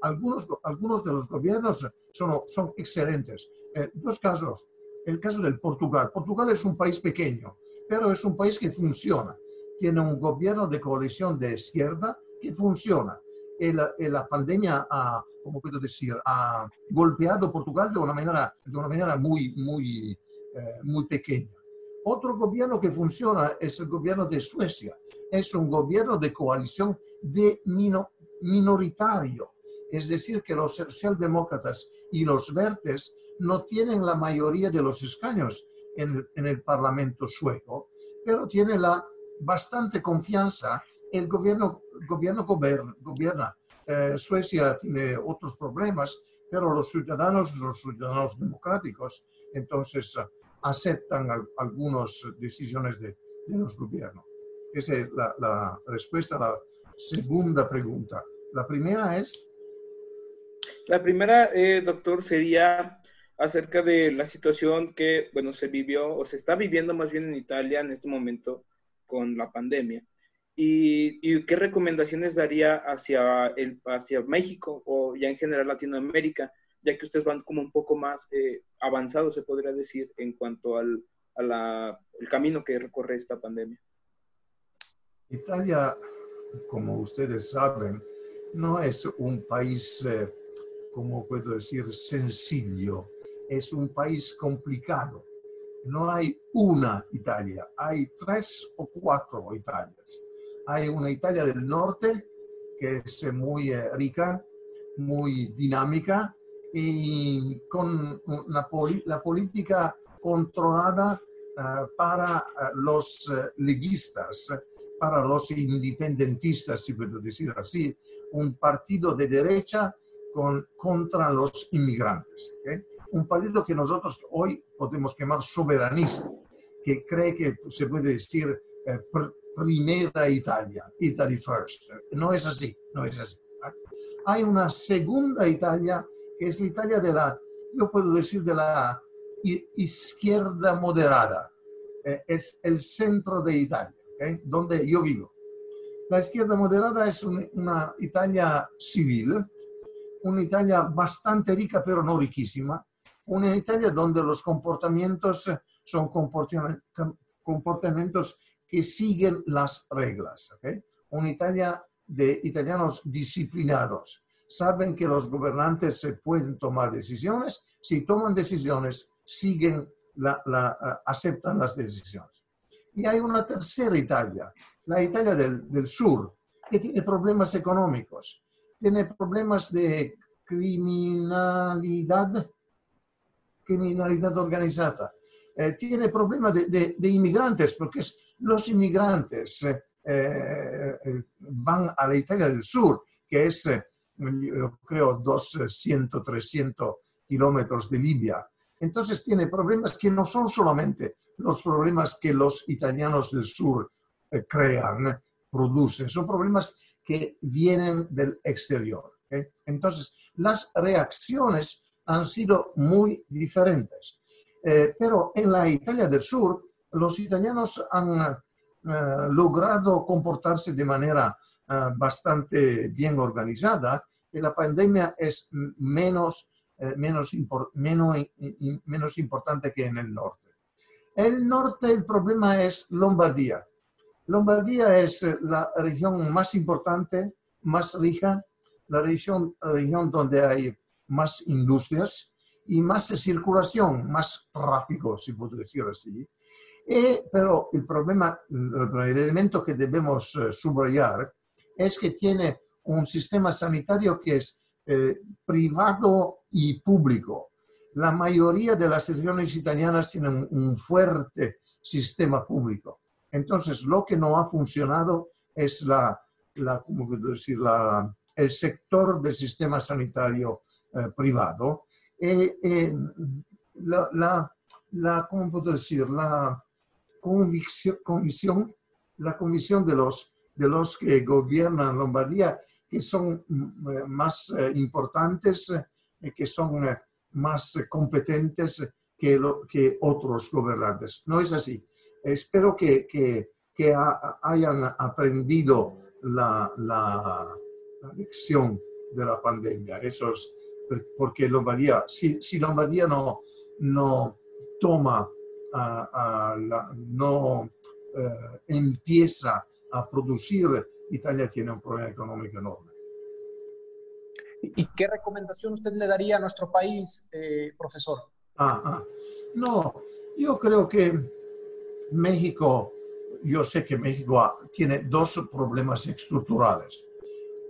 algunos, 0.00 0.48
algunos 0.62 1.04
de 1.04 1.12
los 1.12 1.28
gobiernos 1.28 1.86
son, 2.12 2.40
son 2.46 2.72
excelentes. 2.78 3.50
Dos 3.94 4.18
casos. 4.18 4.68
El 5.04 5.18
caso 5.18 5.42
del 5.42 5.58
Portugal. 5.58 6.10
Portugal 6.12 6.50
es 6.50 6.64
un 6.64 6.76
país 6.76 7.00
pequeño, 7.00 7.56
pero 7.88 8.12
es 8.12 8.24
un 8.24 8.36
país 8.36 8.58
que 8.58 8.70
funciona. 8.70 9.36
Tiene 9.78 10.00
un 10.00 10.20
gobierno 10.20 10.66
de 10.68 10.80
coalición 10.80 11.38
de 11.38 11.54
izquierda 11.54 12.18
que 12.40 12.52
funciona 12.52 13.18
la, 13.70 13.94
la 13.98 14.26
pandemia 14.26 14.88
ha, 14.90 15.24
como 15.44 15.60
puedo 15.60 15.78
decir, 15.78 16.16
ha 16.24 16.68
golpeado 16.90 17.52
Portugal 17.52 17.92
de 17.92 18.00
una 18.00 18.14
manera, 18.14 18.56
de 18.64 18.76
una 18.76 18.88
manera 18.88 19.16
muy, 19.16 19.54
muy, 19.54 20.12
eh, 20.12 20.80
muy 20.82 21.06
pequeña. 21.06 21.54
Otro 22.04 22.36
gobierno 22.36 22.80
que 22.80 22.90
funciona 22.90 23.52
es 23.60 23.78
el 23.78 23.88
gobierno 23.88 24.26
de 24.26 24.40
Suecia. 24.40 24.96
Es 25.30 25.54
un 25.54 25.70
gobierno 25.70 26.16
de 26.16 26.32
coalición 26.32 26.98
de 27.22 27.62
minoritario. 28.40 29.52
Es 29.90 30.08
decir, 30.08 30.42
que 30.42 30.56
los 30.56 30.74
socialdemócratas 30.74 31.88
y 32.10 32.24
los 32.24 32.52
verdes 32.52 33.14
no 33.42 33.64
tienen 33.64 34.04
la 34.06 34.14
mayoría 34.14 34.70
de 34.70 34.82
los 34.82 35.02
escaños 35.02 35.66
en, 35.96 36.26
el 36.36 36.62
Parlamento 36.62 37.26
sueco, 37.26 37.90
pero 38.24 38.46
tienen 38.46 38.80
la 38.80 39.04
bastante 39.40 40.00
confianza 40.00 40.82
el 41.12 41.26
gobierno, 41.26 41.82
gobierno 42.08 42.46
gobierna. 42.46 43.56
Eh, 43.86 44.16
Suecia 44.16 44.78
tiene 44.78 45.16
otros 45.16 45.56
problemas, 45.56 46.22
pero 46.50 46.72
los 46.72 46.90
ciudadanos, 46.90 47.54
los 47.56 47.80
ciudadanos 47.80 48.38
democráticos, 48.38 49.26
entonces 49.52 50.16
eh, 50.16 50.22
aceptan 50.62 51.28
algunas 51.58 52.22
decisiones 52.38 52.98
de, 53.00 53.16
los 53.48 53.76
gobiernos. 53.76 54.24
Esa 54.72 54.94
es 54.94 55.08
la, 55.12 55.78
respuesta 55.88 56.36
a 56.36 56.38
la 56.38 56.58
segunda 56.96 57.68
pregunta. 57.68 58.22
La 58.54 58.66
primera 58.66 59.18
es... 59.18 59.46
La 60.86 61.02
primera, 61.02 61.50
eh, 61.52 61.82
doctor, 61.82 62.22
sería 62.22 63.01
acerca 63.38 63.82
de 63.82 64.12
la 64.12 64.26
situación 64.26 64.94
que, 64.94 65.30
bueno, 65.32 65.52
se 65.52 65.68
vivió 65.68 66.14
o 66.16 66.24
se 66.24 66.36
está 66.36 66.54
viviendo 66.54 66.94
más 66.94 67.10
bien 67.10 67.28
en 67.28 67.34
Italia 67.34 67.80
en 67.80 67.90
este 67.90 68.08
momento 68.08 68.64
con 69.06 69.36
la 69.36 69.50
pandemia. 69.50 70.04
¿Y, 70.54 71.44
qué 71.46 71.56
recomendaciones 71.56 72.34
daría 72.34 72.76
hacia, 72.76 73.46
el, 73.56 73.80
hacia 73.86 74.20
México 74.20 74.82
o 74.84 75.16
ya 75.16 75.28
en 75.28 75.38
general 75.38 75.66
Latinoamérica, 75.66 76.52
ya 76.82 76.96
que 76.96 77.06
ustedes 77.06 77.24
van 77.24 77.42
como 77.42 77.62
un 77.62 77.72
poco 77.72 77.96
más 77.96 78.28
eh, 78.30 78.62
avanzados, 78.80 79.34
se 79.34 79.42
podría 79.42 79.72
decir, 79.72 80.12
en 80.16 80.34
cuanto 80.34 80.76
al 80.76 81.02
a 81.36 81.98
el 82.20 82.28
camino 82.28 82.62
que 82.64 82.78
recorre 82.78 83.16
esta 83.16 83.40
pandemia? 83.40 83.80
Italia, 85.30 85.96
como 86.68 86.98
ustedes 86.98 87.50
saben, 87.50 88.02
no 88.54 88.80
es 88.80 89.06
un 89.18 89.46
país, 89.46 90.04
eh, 90.04 90.32
como 90.92 91.26
puedo 91.26 91.54
decir, 91.54 91.92
sencillo, 91.92 93.10
es 93.56 93.72
un 93.72 93.88
país 93.92 94.36
complicado. 94.38 95.24
No 95.84 96.10
hay 96.10 96.40
una 96.54 97.04
Italia, 97.12 97.68
hay 97.76 98.06
tres 98.16 98.74
o 98.76 98.86
cuatro 98.86 99.54
Italias 99.54 100.22
hay 100.66 100.88
una 100.88 101.10
Italia 101.10 101.44
del 101.44 101.66
norte 101.66 102.28
que 102.78 103.02
es 103.04 103.32
muy 103.32 103.70
eh, 103.70 103.94
rica, 103.94 104.44
muy 104.96 105.46
dinámica 105.56 106.36
y 106.72 107.60
con 107.68 108.20
una 108.26 108.68
la 109.04 109.22
política 109.22 109.96
controlada 110.20 111.20
eh, 111.56 111.62
para 111.96 112.38
eh, 112.38 112.64
los 112.74 113.32
leguistas, 113.56 114.48
para 114.98 115.24
los 115.24 115.50
independentistas, 115.50 116.84
si 116.84 116.94
puedo 116.94 117.20
decir 117.20 117.52
así, 117.56 117.96
un 118.32 118.56
partido 118.56 119.14
de 119.14 119.28
derecha 119.28 119.94
con, 120.32 120.66
contra 120.76 121.30
los 121.30 121.68
inmigrantes. 121.72 122.58
Un 123.12 123.26
partido 123.28 123.64
que 123.64 123.74
nosotros 123.74 124.20
hoy 124.30 124.64
podemos 124.78 125.14
llamar 125.18 125.42
soberanista, 125.42 126.30
que 126.82 127.04
cree 127.04 127.34
que 127.34 127.56
se 127.68 127.86
puede 127.86 128.14
decir 128.14 128.46
primera 129.54 130.28
Italia, 130.28 130.90
Italy 130.98 131.36
first. 131.36 131.90
No 132.12 132.32
es 132.32 132.46
así, 132.46 132.76
no 132.94 133.04
es 133.04 133.18
así. 133.18 133.38
Hay 134.24 134.42
una 134.42 134.70
segunda 134.70 135.46
Italia, 135.46 136.06
que 136.38 136.46
es 136.46 136.60
la 136.60 136.66
Italia 136.66 137.00
de 137.00 137.12
la, 137.12 137.38
yo 137.74 137.90
puedo 137.90 138.12
decir, 138.12 138.42
de 138.42 138.54
la 138.54 139.02
izquierda 139.76 140.74
moderada. 140.76 141.52
Eh, 142.04 142.22
es 142.26 142.60
el 142.62 142.80
centro 142.80 143.42
de 143.42 143.56
Italia, 143.58 143.94
donde 144.44 144.86
yo 144.88 145.02
vivo. 145.02 145.32
La 146.08 146.20
izquierda 146.20 146.56
moderada 146.56 147.06
es 147.06 147.22
una 147.24 147.94
Italia 147.98 148.68
civil, 148.78 149.34
una 150.24 150.42
Italia 150.42 150.82
bastante 150.82 151.54
rica, 151.54 151.82
pero 151.84 152.02
no 152.02 152.18
riquísima, 152.18 152.84
una 153.26 153.54
Italia 153.54 153.90
donde 153.90 154.22
los 154.22 154.42
comportamientos 154.42 155.50
son 155.84 156.10
comportamientos 157.42 158.40
que 158.66 158.82
siguen 158.82 159.42
las 159.46 159.86
reglas. 159.90 160.52
¿okay? 160.52 160.82
Una 161.10 161.30
Italia 161.30 161.84
de 162.06 162.40
italianos 162.44 163.02
disciplinados. 163.04 164.24
Saben 164.48 164.94
que 164.94 165.06
los 165.06 165.30
gobernantes 165.30 166.00
se 166.00 166.14
pueden 166.14 166.58
tomar 166.58 166.92
decisiones. 166.92 167.64
Si 167.80 168.02
toman 168.02 168.34
decisiones, 168.34 169.10
siguen, 169.24 169.88
la, 170.16 170.42
aceptan 171.06 171.58
las 171.58 171.76
decisiones. 171.76 172.44
Y 172.94 173.06
hay 173.06 173.20
una 173.20 173.46
tercera 173.46 173.96
Italia, 173.96 174.52
la 174.84 175.02
Italia 175.02 175.34
del, 175.34 175.70
del 175.70 175.86
sur, 175.86 176.36
que 176.70 176.78
tiene 176.78 177.02
problemas 177.02 177.54
económicos, 177.54 178.42
tiene 178.78 179.06
problemas 179.06 179.72
de 179.72 180.18
criminalidad, 180.44 182.46
criminalidad 183.64 184.36
organizada, 184.38 185.12
eh, 185.54 185.72
tiene 185.72 186.08
problemas 186.08 186.54
de, 186.54 186.96
de, 186.98 187.08
inmigrantes, 187.08 187.74
porque 187.74 188.00
los 188.38 188.68
inmigrantes 188.68 189.62
eh, 189.64 190.98
eh, 191.04 191.22
van 191.38 191.92
a 191.94 192.06
la 192.06 192.16
Italia 192.16 192.48
del 192.48 192.64
Sur, 192.64 193.02
que 193.28 193.46
es, 193.46 193.64
yo 194.16 194.78
creo, 194.84 195.14
200, 195.18 196.24
300 196.24 196.94
kilómetros 197.26 197.90
de 197.90 197.98
Libia. 197.98 198.46
Entonces 198.80 199.22
tiene 199.22 199.46
problemas 199.46 199.98
que 199.98 200.10
no 200.10 200.24
son 200.24 200.48
solamente 200.48 201.18
los 201.38 201.62
problemas 201.62 202.18
que 202.20 202.32
los 202.32 202.68
italianos 202.68 203.30
del 203.30 203.44
sur 203.44 203.90
crean, 204.48 205.22
producen, 205.50 206.08
son 206.08 206.26
problemas 206.26 206.76
que 207.04 207.38
vienen 207.40 208.06
del 208.10 208.40
exterior. 208.42 209.18
Entonces, 209.64 210.14
las 210.34 210.72
reacciones 210.74 211.82
han 212.12 212.26
sido 212.26 212.72
muy 212.76 213.24
diferentes. 213.28 214.18
Eh, 214.62 214.94
pero 214.98 215.32
en 215.34 215.50
la 215.50 215.66
Italia 215.66 216.08
del 216.08 216.22
Sur, 216.22 216.62
los 216.92 217.18
italianos 217.18 217.82
han 217.90 218.20
eh, 218.20 219.28
logrado 219.30 220.04
comportarse 220.04 220.74
de 220.74 220.84
manera 220.84 221.36
eh, 221.68 221.88
bastante 221.96 222.88
bien 222.88 223.18
organizada 223.18 224.04
y 224.30 224.40
la 224.40 224.54
pandemia 224.54 225.14
es 225.16 225.48
menos, 225.78 226.50
menos, 226.96 227.34
menos, 227.74 228.16
menos 228.86 229.18
importante 229.18 229.72
que 229.72 229.86
en 229.86 229.98
el 229.98 230.12
norte. 230.12 230.50
El 231.14 231.46
norte 231.46 231.92
el 231.92 232.04
problema 232.04 232.62
es 232.62 232.90
Lombardía. 232.90 233.64
Lombardía 234.26 234.98
es 234.98 235.22
la 235.42 235.70
región 235.76 236.32
más 236.32 236.54
importante, 236.54 237.34
más 237.62 237.94
rica, 238.00 238.42
la 238.88 239.02
región, 239.02 239.54
región 239.60 240.10
donde 240.10 240.46
hay 240.46 240.78
más 241.08 241.44
industrias, 241.46 242.32
y 242.66 242.80
más 242.80 243.06
circulación, 243.06 244.10
más 244.10 244.48
tráfico, 244.52 245.18
si 245.18 245.32
puedo 245.32 245.56
decir 245.56 245.84
así. 245.90 246.26
Eh, 246.86 247.24
pero 247.32 247.68
el 247.72 247.86
problema, 247.86 248.38
el 248.50 249.18
elemento 249.18 249.62
que 249.62 249.74
debemos 249.74 250.34
eh, 250.36 250.52
subrayar 250.52 251.32
es 251.76 251.98
que 251.98 252.10
tiene 252.10 252.60
un 252.84 253.06
sistema 253.06 253.52
sanitario 253.52 254.20
que 254.20 254.36
es 254.36 254.60
eh, 254.86 255.20
privado 255.44 256.40
y 256.50 256.80
público. 256.80 257.50
La 257.94 258.10
mayoría 258.10 258.74
de 258.74 258.88
las 258.88 259.08
regiones 259.08 259.54
italianas 259.56 260.10
tienen 260.10 260.48
un 260.50 260.76
fuerte 260.76 261.58
sistema 261.80 262.46
público. 262.46 263.00
Entonces, 263.30 263.84
lo 263.84 264.04
que 264.04 264.16
no 264.16 264.36
ha 264.36 264.46
funcionado 264.46 265.30
es 265.54 265.82
la, 265.82 266.20
la 266.54 266.82
¿cómo 266.82 267.08
decir? 267.16 267.58
La, 267.58 268.14
el 268.34 268.50
sector 268.50 269.20
del 269.20 269.34
sistema 269.34 269.80
sanitario 269.80 270.62
privado 271.16 271.84
la, 273.74 274.08
la, 274.12 274.52
la, 274.92 275.26
¿cómo 275.28 275.50
puedo 275.50 275.72
decir? 275.72 276.08
La 276.08 276.62
convicción, 277.20 278.74
la 279.18 279.36
convicción 279.36 279.86
de 279.86 279.94
los, 279.94 280.32
de 280.54 280.68
los 280.68 280.98
que 280.98 281.24
gobiernan 281.24 281.98
Lombardía 281.98 282.58
que 282.88 283.00
son 283.00 283.44
mm, 283.48 284.04
más 284.06 284.52
importantes, 284.74 285.72
que 286.36 286.46
son 286.46 286.86
más 287.32 287.78
competentes 287.88 288.86
que, 289.16 289.38
lo, 289.38 289.62
que 289.66 289.96
otros 290.00 290.50
gobernantes. 290.50 291.22
No 291.26 291.40
es 291.40 291.52
así. 291.54 291.84
Espero 292.22 292.76
que, 292.76 293.06
que, 293.06 293.52
que 293.74 293.94
hayan 294.42 294.94
aprendido 294.98 296.00
la, 296.22 296.70
la, 296.76 297.56
lección 298.14 298.80
de 299.12 299.24
la 299.24 299.40
pandemia. 299.40 299.98
Eso 299.98 300.30
es 300.30 300.50
porque 301.16 301.48
Lombardía, 301.48 302.04
si, 302.06 302.40
si 302.40 302.58
Lombardía 302.58 303.06
no, 303.06 303.40
no 303.80 304.38
toma, 304.80 305.28
no 306.96 307.70
eh, 308.14 308.60
empieza 308.68 309.66
a 309.92 310.10
producir, 310.10 310.68
Italia 311.10 311.48
tiene 311.48 311.72
un 311.72 311.80
problema 311.80 312.10
económico 312.10 312.58
enorme. 312.58 312.90
¿Y 314.62 314.86
qué 314.96 315.08
recomendación 315.08 315.72
usted 315.72 315.92
le 315.92 316.06
daría 316.06 316.36
a 316.36 316.40
nuestro 316.40 316.70
país, 316.70 317.28
eh, 317.32 317.72
profesor? 317.76 318.18
Ah, 318.56 318.80
ah, 318.84 319.04
No, 319.54 319.94
yo 320.36 320.58
creo 320.58 320.88
que 320.88 321.18
México, 322.12 322.92
yo 323.42 323.64
sé 323.64 323.84
que 323.84 323.98
México 323.98 324.58
tiene 324.72 325.00
dos 325.00 325.48
problemas 325.50 326.06
estructurales. 326.06 327.04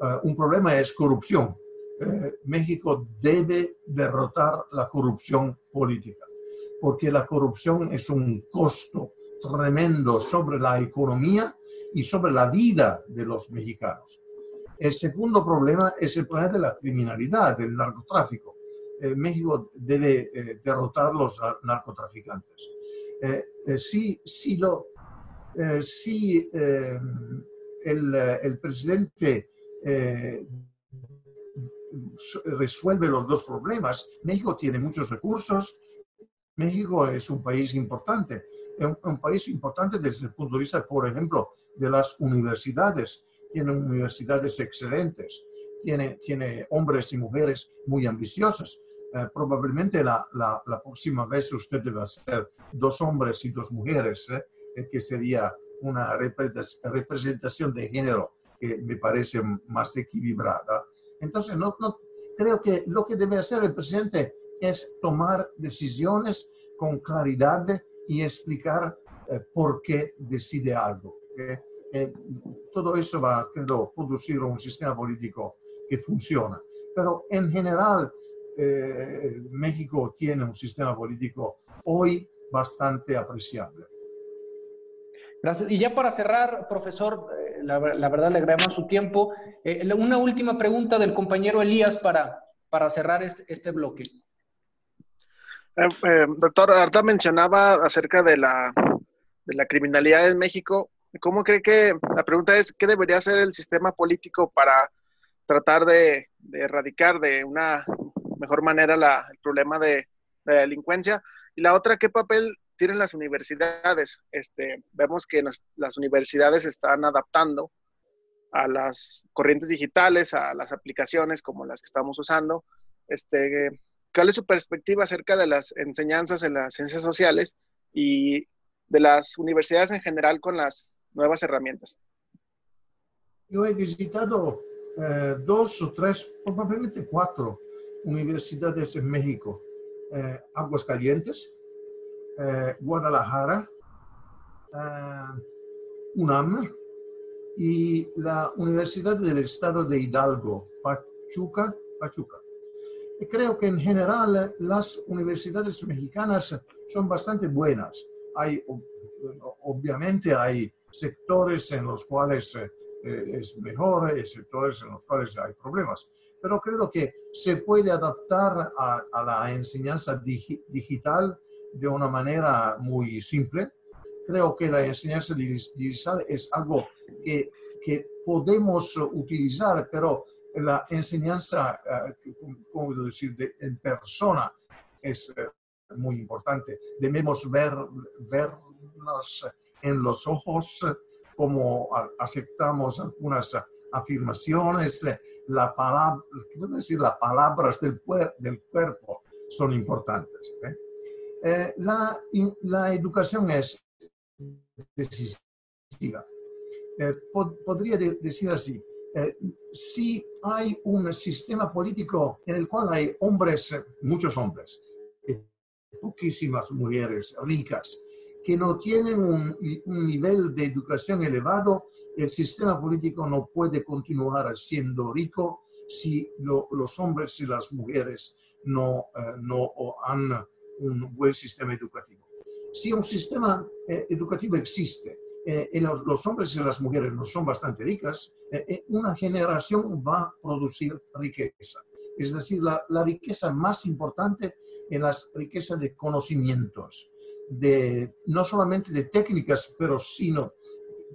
Eh, 0.02 0.18
un 0.24 0.36
problema 0.36 0.78
es 0.78 0.92
corrupción. 0.92 1.56
Eh, 2.02 2.40
México 2.46 3.06
debe 3.20 3.78
derrotar 3.86 4.64
la 4.72 4.88
corrupción 4.88 5.58
política, 5.72 6.24
porque 6.80 7.10
la 7.10 7.26
corrupción 7.26 7.92
es 7.92 8.10
un 8.10 8.44
costo 8.50 9.14
tremendo 9.40 10.20
sobre 10.20 10.58
la 10.58 10.80
economía 10.80 11.56
y 11.94 12.02
sobre 12.02 12.32
la 12.32 12.50
vida 12.50 13.04
de 13.08 13.24
los 13.24 13.50
mexicanos. 13.50 14.20
El 14.78 14.92
segundo 14.92 15.44
problema 15.44 15.94
es 15.98 16.16
el 16.16 16.26
problema 16.26 16.52
de 16.52 16.58
la 16.58 16.76
criminalidad, 16.76 17.56
del 17.56 17.76
narcotráfico. 17.76 18.56
Eh, 19.00 19.14
México 19.14 19.70
debe 19.74 20.30
eh, 20.34 20.60
derrotar 20.64 21.14
los 21.14 21.40
narcotraficantes. 21.62 22.68
Eh, 23.20 23.78
si, 23.78 24.20
si, 24.24 24.56
lo, 24.56 24.88
si 25.80 26.50
el, 26.52 28.14
el, 28.42 28.58
presidente 28.58 29.50
resuelve 32.44 33.08
los 33.08 33.26
dos 33.26 33.44
problemas, 33.44 34.08
México 34.24 34.56
tiene 34.56 34.78
muchos 34.78 35.10
recursos, 35.10 35.80
México 36.56 37.06
es 37.06 37.30
un 37.30 37.42
país 37.42 37.74
importante, 37.74 38.44
un, 38.78 38.96
un 39.04 39.20
país 39.20 39.48
importante 39.48 39.98
desde 39.98 40.26
el 40.26 40.34
punto 40.34 40.56
de 40.56 40.60
vista, 40.60 40.86
por 40.86 41.06
ejemplo, 41.08 41.50
de 41.76 41.90
las 41.90 42.16
universidades 42.20 43.24
tiene 43.52 43.72
universidades 43.72 44.58
excelentes, 44.60 45.44
tiene, 45.82 46.18
tiene 46.22 46.66
hombres 46.70 47.12
y 47.12 47.18
mujeres 47.18 47.70
muy 47.86 48.06
ambiciosos. 48.06 48.80
Eh, 49.14 49.28
probablemente 49.32 50.02
la, 50.02 50.26
la, 50.32 50.82
próxima 50.82 51.26
vez 51.26 51.52
usted 51.52 51.82
debe 51.82 52.02
hacer 52.02 52.50
dos 52.72 53.00
hombres 53.02 53.44
y 53.44 53.50
dos 53.50 53.70
mujeres, 53.70 54.26
eh, 54.30 54.42
eh, 54.74 54.88
que 54.90 55.00
sería 55.00 55.54
una 55.82 56.16
representación 56.16 57.74
de 57.74 57.88
género 57.88 58.36
que 58.58 58.78
me 58.78 58.96
parece 58.96 59.42
más 59.68 59.94
equilibrada. 59.96 60.84
Entonces, 61.22 61.56
no, 61.56 61.74
no, 61.80 61.98
creo 62.36 62.60
que 62.60 62.84
lo 62.86 63.06
que 63.06 63.16
debe 63.16 63.38
hacer 63.38 63.64
el 63.64 63.74
presidente 63.74 64.36
es 64.60 64.98
tomar 65.00 65.50
decisiones 65.56 66.50
con 66.76 66.98
claridad 66.98 67.64
y 68.06 68.22
explicar 68.22 68.98
por 69.54 69.80
qué 69.80 70.14
decide 70.18 70.74
algo. 70.74 71.16
Eh, 71.94 72.12
todo 72.72 72.96
eso 72.96 73.20
va, 73.20 73.48
creo, 73.52 73.92
producir 73.94 74.42
un 74.42 74.58
sistema 74.58 74.96
político 74.96 75.56
que 75.88 75.98
funciona. 75.98 76.60
Pero 76.94 77.26
en 77.30 77.50
general, 77.50 78.12
eh, 78.56 79.42
México 79.50 80.14
tiene 80.16 80.44
un 80.44 80.54
sistema 80.54 80.96
político 80.96 81.58
hoy 81.84 82.28
bastante 82.50 83.16
apreciable. 83.16 83.86
Gracias. 85.42 85.70
Y 85.70 85.78
ya 85.78 85.94
para 85.94 86.10
cerrar, 86.10 86.66
profesor, 86.68 87.26
eh, 87.62 87.94
la, 87.94 88.08
verdad 88.08 88.30
le 88.30 88.38
agradecemos 88.38 88.74
su 88.74 88.86
tiempo. 88.86 89.32
una 89.96 90.16
última 90.18 90.58
pregunta 90.58 90.98
del 90.98 91.14
compañero 91.14 91.62
Elías 91.62 91.96
para, 91.96 92.44
para 92.68 92.90
cerrar 92.90 93.22
este, 93.22 93.44
este 93.48 93.70
bloque. 93.70 94.04
doctor, 96.38 96.72
ahorita 96.72 97.02
mencionaba 97.02 97.74
acerca 97.84 98.22
de 98.22 98.36
la, 98.36 98.72
de 99.44 99.54
la 99.54 99.66
criminalidad 99.66 100.28
en 100.28 100.38
México. 100.38 100.90
¿Cómo 101.20 101.44
cree 101.44 101.60
que, 101.60 101.92
la 102.16 102.24
pregunta 102.24 102.56
es, 102.56 102.72
¿qué 102.72 102.86
debería 102.86 103.18
hacer 103.18 103.38
el 103.38 103.52
sistema 103.52 103.92
político 103.92 104.50
para 104.50 104.90
tratar 105.46 105.84
de, 105.84 106.28
erradicar 106.52 107.20
de 107.20 107.44
una 107.44 107.84
mejor 108.38 108.62
manera 108.62 108.94
el 108.94 109.38
problema 109.42 109.78
de, 109.78 110.08
la 110.44 110.54
delincuencia? 110.54 111.22
Y 111.54 111.60
la 111.60 111.74
otra, 111.74 111.98
¿qué 111.98 112.08
papel 112.08 112.56
tienen 112.82 112.98
las 112.98 113.14
universidades? 113.14 114.20
Este, 114.32 114.82
vemos 114.90 115.24
que 115.24 115.40
las 115.76 115.96
universidades 115.96 116.64
están 116.64 117.04
adaptando 117.04 117.70
a 118.50 118.66
las 118.66 119.22
corrientes 119.32 119.68
digitales, 119.68 120.34
a 120.34 120.52
las 120.52 120.72
aplicaciones 120.72 121.42
como 121.42 121.64
las 121.64 121.80
que 121.80 121.86
estamos 121.86 122.18
usando. 122.18 122.64
Este, 123.06 123.80
¿Cuál 124.12 124.30
es 124.30 124.34
su 124.34 124.44
perspectiva 124.44 125.04
acerca 125.04 125.36
de 125.36 125.46
las 125.46 125.72
enseñanzas 125.76 126.42
en 126.42 126.54
las 126.54 126.74
ciencias 126.74 127.02
sociales 127.02 127.54
y 127.92 128.48
de 128.88 128.98
las 128.98 129.38
universidades 129.38 129.92
en 129.92 130.00
general 130.00 130.40
con 130.40 130.56
las 130.56 130.88
nuevas 131.12 131.40
herramientas. 131.44 131.96
Yo 133.48 133.64
he 133.64 133.74
visitado 133.74 134.60
eh, 134.98 135.36
dos 135.38 135.80
o 135.82 135.92
tres, 135.92 136.28
probablemente 136.44 137.06
cuatro 137.06 137.60
universidades 138.02 138.96
en 138.96 139.08
México. 139.08 139.62
Eh, 140.12 140.40
Aguascalientes, 140.56 141.48
eh, 142.38 142.76
Guadalajara, 142.80 143.68
UNAM 146.14 146.74
y 147.58 148.08
la 148.16 148.50
Universidad 148.56 149.18
del 149.18 149.38
Estado 149.38 149.84
de 149.84 150.00
Hidalgo, 150.00 150.68
Pachuca, 150.82 151.76
Pachuca. 152.00 152.38
Y 153.20 153.26
creo 153.26 153.58
que 153.58 153.66
en 153.66 153.78
general 153.78 154.54
las 154.58 155.02
universidades 155.06 155.86
mexicanas 155.86 156.58
son 156.88 157.08
bastante 157.08 157.48
buenas. 157.48 158.04
Hay, 158.34 158.64
obviamente 159.62 160.34
hay 160.34 160.72
sectores 160.90 161.70
en 161.72 161.86
los 161.86 162.04
cuales 162.04 162.56
eh, 162.56 162.70
es 163.40 163.58
mejor 163.60 164.16
y 164.16 164.24
sectores 164.24 164.82
en 164.82 164.90
los 164.90 165.04
cuales 165.04 165.36
hay 165.38 165.52
problemas. 165.54 166.08
Pero 166.40 166.60
creo 166.60 166.90
que 166.90 167.14
se 167.32 167.58
puede 167.58 167.90
adaptar 167.90 168.72
a, 168.76 169.24
la 169.24 169.52
enseñanza 169.52 170.16
digital 170.16 171.38
de 171.72 171.88
una 171.88 172.08
manera 172.08 172.76
muy 172.80 173.20
simple. 173.20 173.72
Creo 174.26 174.54
que 174.54 174.70
la 174.70 174.84
enseñanza 174.84 175.34
digital 175.34 176.24
es 176.28 176.48
algo 176.52 176.86
que, 177.24 177.50
que 177.84 178.06
podemos 178.24 178.96
utilizar, 178.96 179.88
pero 179.90 180.24
la 180.54 180.86
enseñanza, 180.90 181.80
eh, 182.24 182.34
¿cómo 182.72 182.94
decir?, 183.04 183.34
en 183.60 183.76
persona 183.78 184.52
es 185.00 185.32
eh, 185.36 185.48
muy 185.96 186.16
importante. 186.16 186.78
Debemos 187.00 187.50
ver, 187.50 187.74
vernos 188.20 189.46
en 189.82 190.02
los 190.02 190.26
ojos, 190.26 190.86
como 191.36 191.90
aceptamos 192.18 193.00
algunas 193.00 193.56
afirmaciones, 193.92 195.04
la 195.48 195.74
palabra, 195.74 196.22
decir? 196.70 197.00
Las 197.00 197.16
palabras 197.16 197.80
del, 197.80 198.00
del 198.38 198.62
cuerpo 198.62 199.22
son 199.50 199.72
importantes. 199.72 200.54
¿eh? 200.64 200.76
Eh, 201.44 201.74
la, 201.78 202.16
la, 202.62 202.94
educación 202.94 203.50
es 203.50 203.84
decisiva. 204.94 206.24
Eh, 206.98 207.12
podría 207.64 207.96
decir 207.96 208.50
así, 208.50 208.82
si 209.72 210.24
hay 210.42 210.78
un 210.84 211.12
sistema 211.12 211.72
político 211.72 212.40
en 212.46 212.56
el 212.56 212.68
cual 212.68 212.88
hay 212.90 213.16
hombres, 213.20 213.74
muchos 214.02 214.36
hombres, 214.36 214.80
poquísimas 216.00 216.70
mujeres 216.72 217.36
ricas, 217.44 218.02
que 218.44 218.56
no 218.56 218.78
tienen 218.78 219.22
un, 219.22 219.56
nivel 219.86 220.54
de 220.54 220.64
educación 220.64 221.22
elevado, 221.22 221.86
el 222.16 222.28
sistema 222.28 222.80
político 222.80 223.26
no 223.26 223.46
puede 223.46 223.84
continuar 223.84 224.56
siendo 224.56 225.12
rico 225.12 225.62
si 225.88 226.28
los 226.38 226.98
hombres 226.98 227.38
y 227.40 227.46
las 227.46 227.72
mujeres 227.72 228.36
no, 228.64 229.06
eh, 229.14 229.34
no 229.40 229.72
han 230.04 230.30
un 230.82 231.14
buen 231.14 231.34
sistema 231.34 231.74
educativo. 231.74 232.26
Si 232.72 232.92
un 232.92 233.02
sistema 233.02 233.66
eh, 233.86 234.06
educativo 234.10 234.56
existe 234.56 235.18
eh, 235.44 235.68
los, 235.80 236.26
hombres 236.26 236.54
y 236.54 236.60
las 236.60 236.80
mujeres 236.80 237.12
no 237.12 237.24
son 237.24 237.44
bastante 237.44 237.84
ricas, 237.84 238.32
una 238.88 239.16
generación 239.16 240.02
va 240.06 240.20
a 240.20 240.34
producir 240.40 241.02
riqueza. 241.14 241.80
es 242.16 242.32
decir, 242.32 242.62
la, 242.62 242.84
la 242.90 243.02
riqueza 243.02 243.52
más 243.52 243.86
importante 243.86 244.54
en 244.90 245.02
las 245.02 245.30
riquezas 245.34 245.80
de 245.80 245.94
conocimientos, 245.94 247.10
de, 247.48 248.14
no 248.26 248.44
solamente 248.44 248.92
de 248.92 249.04
técnicas, 249.04 249.74
pero, 249.78 249.98
sino, 249.98 250.52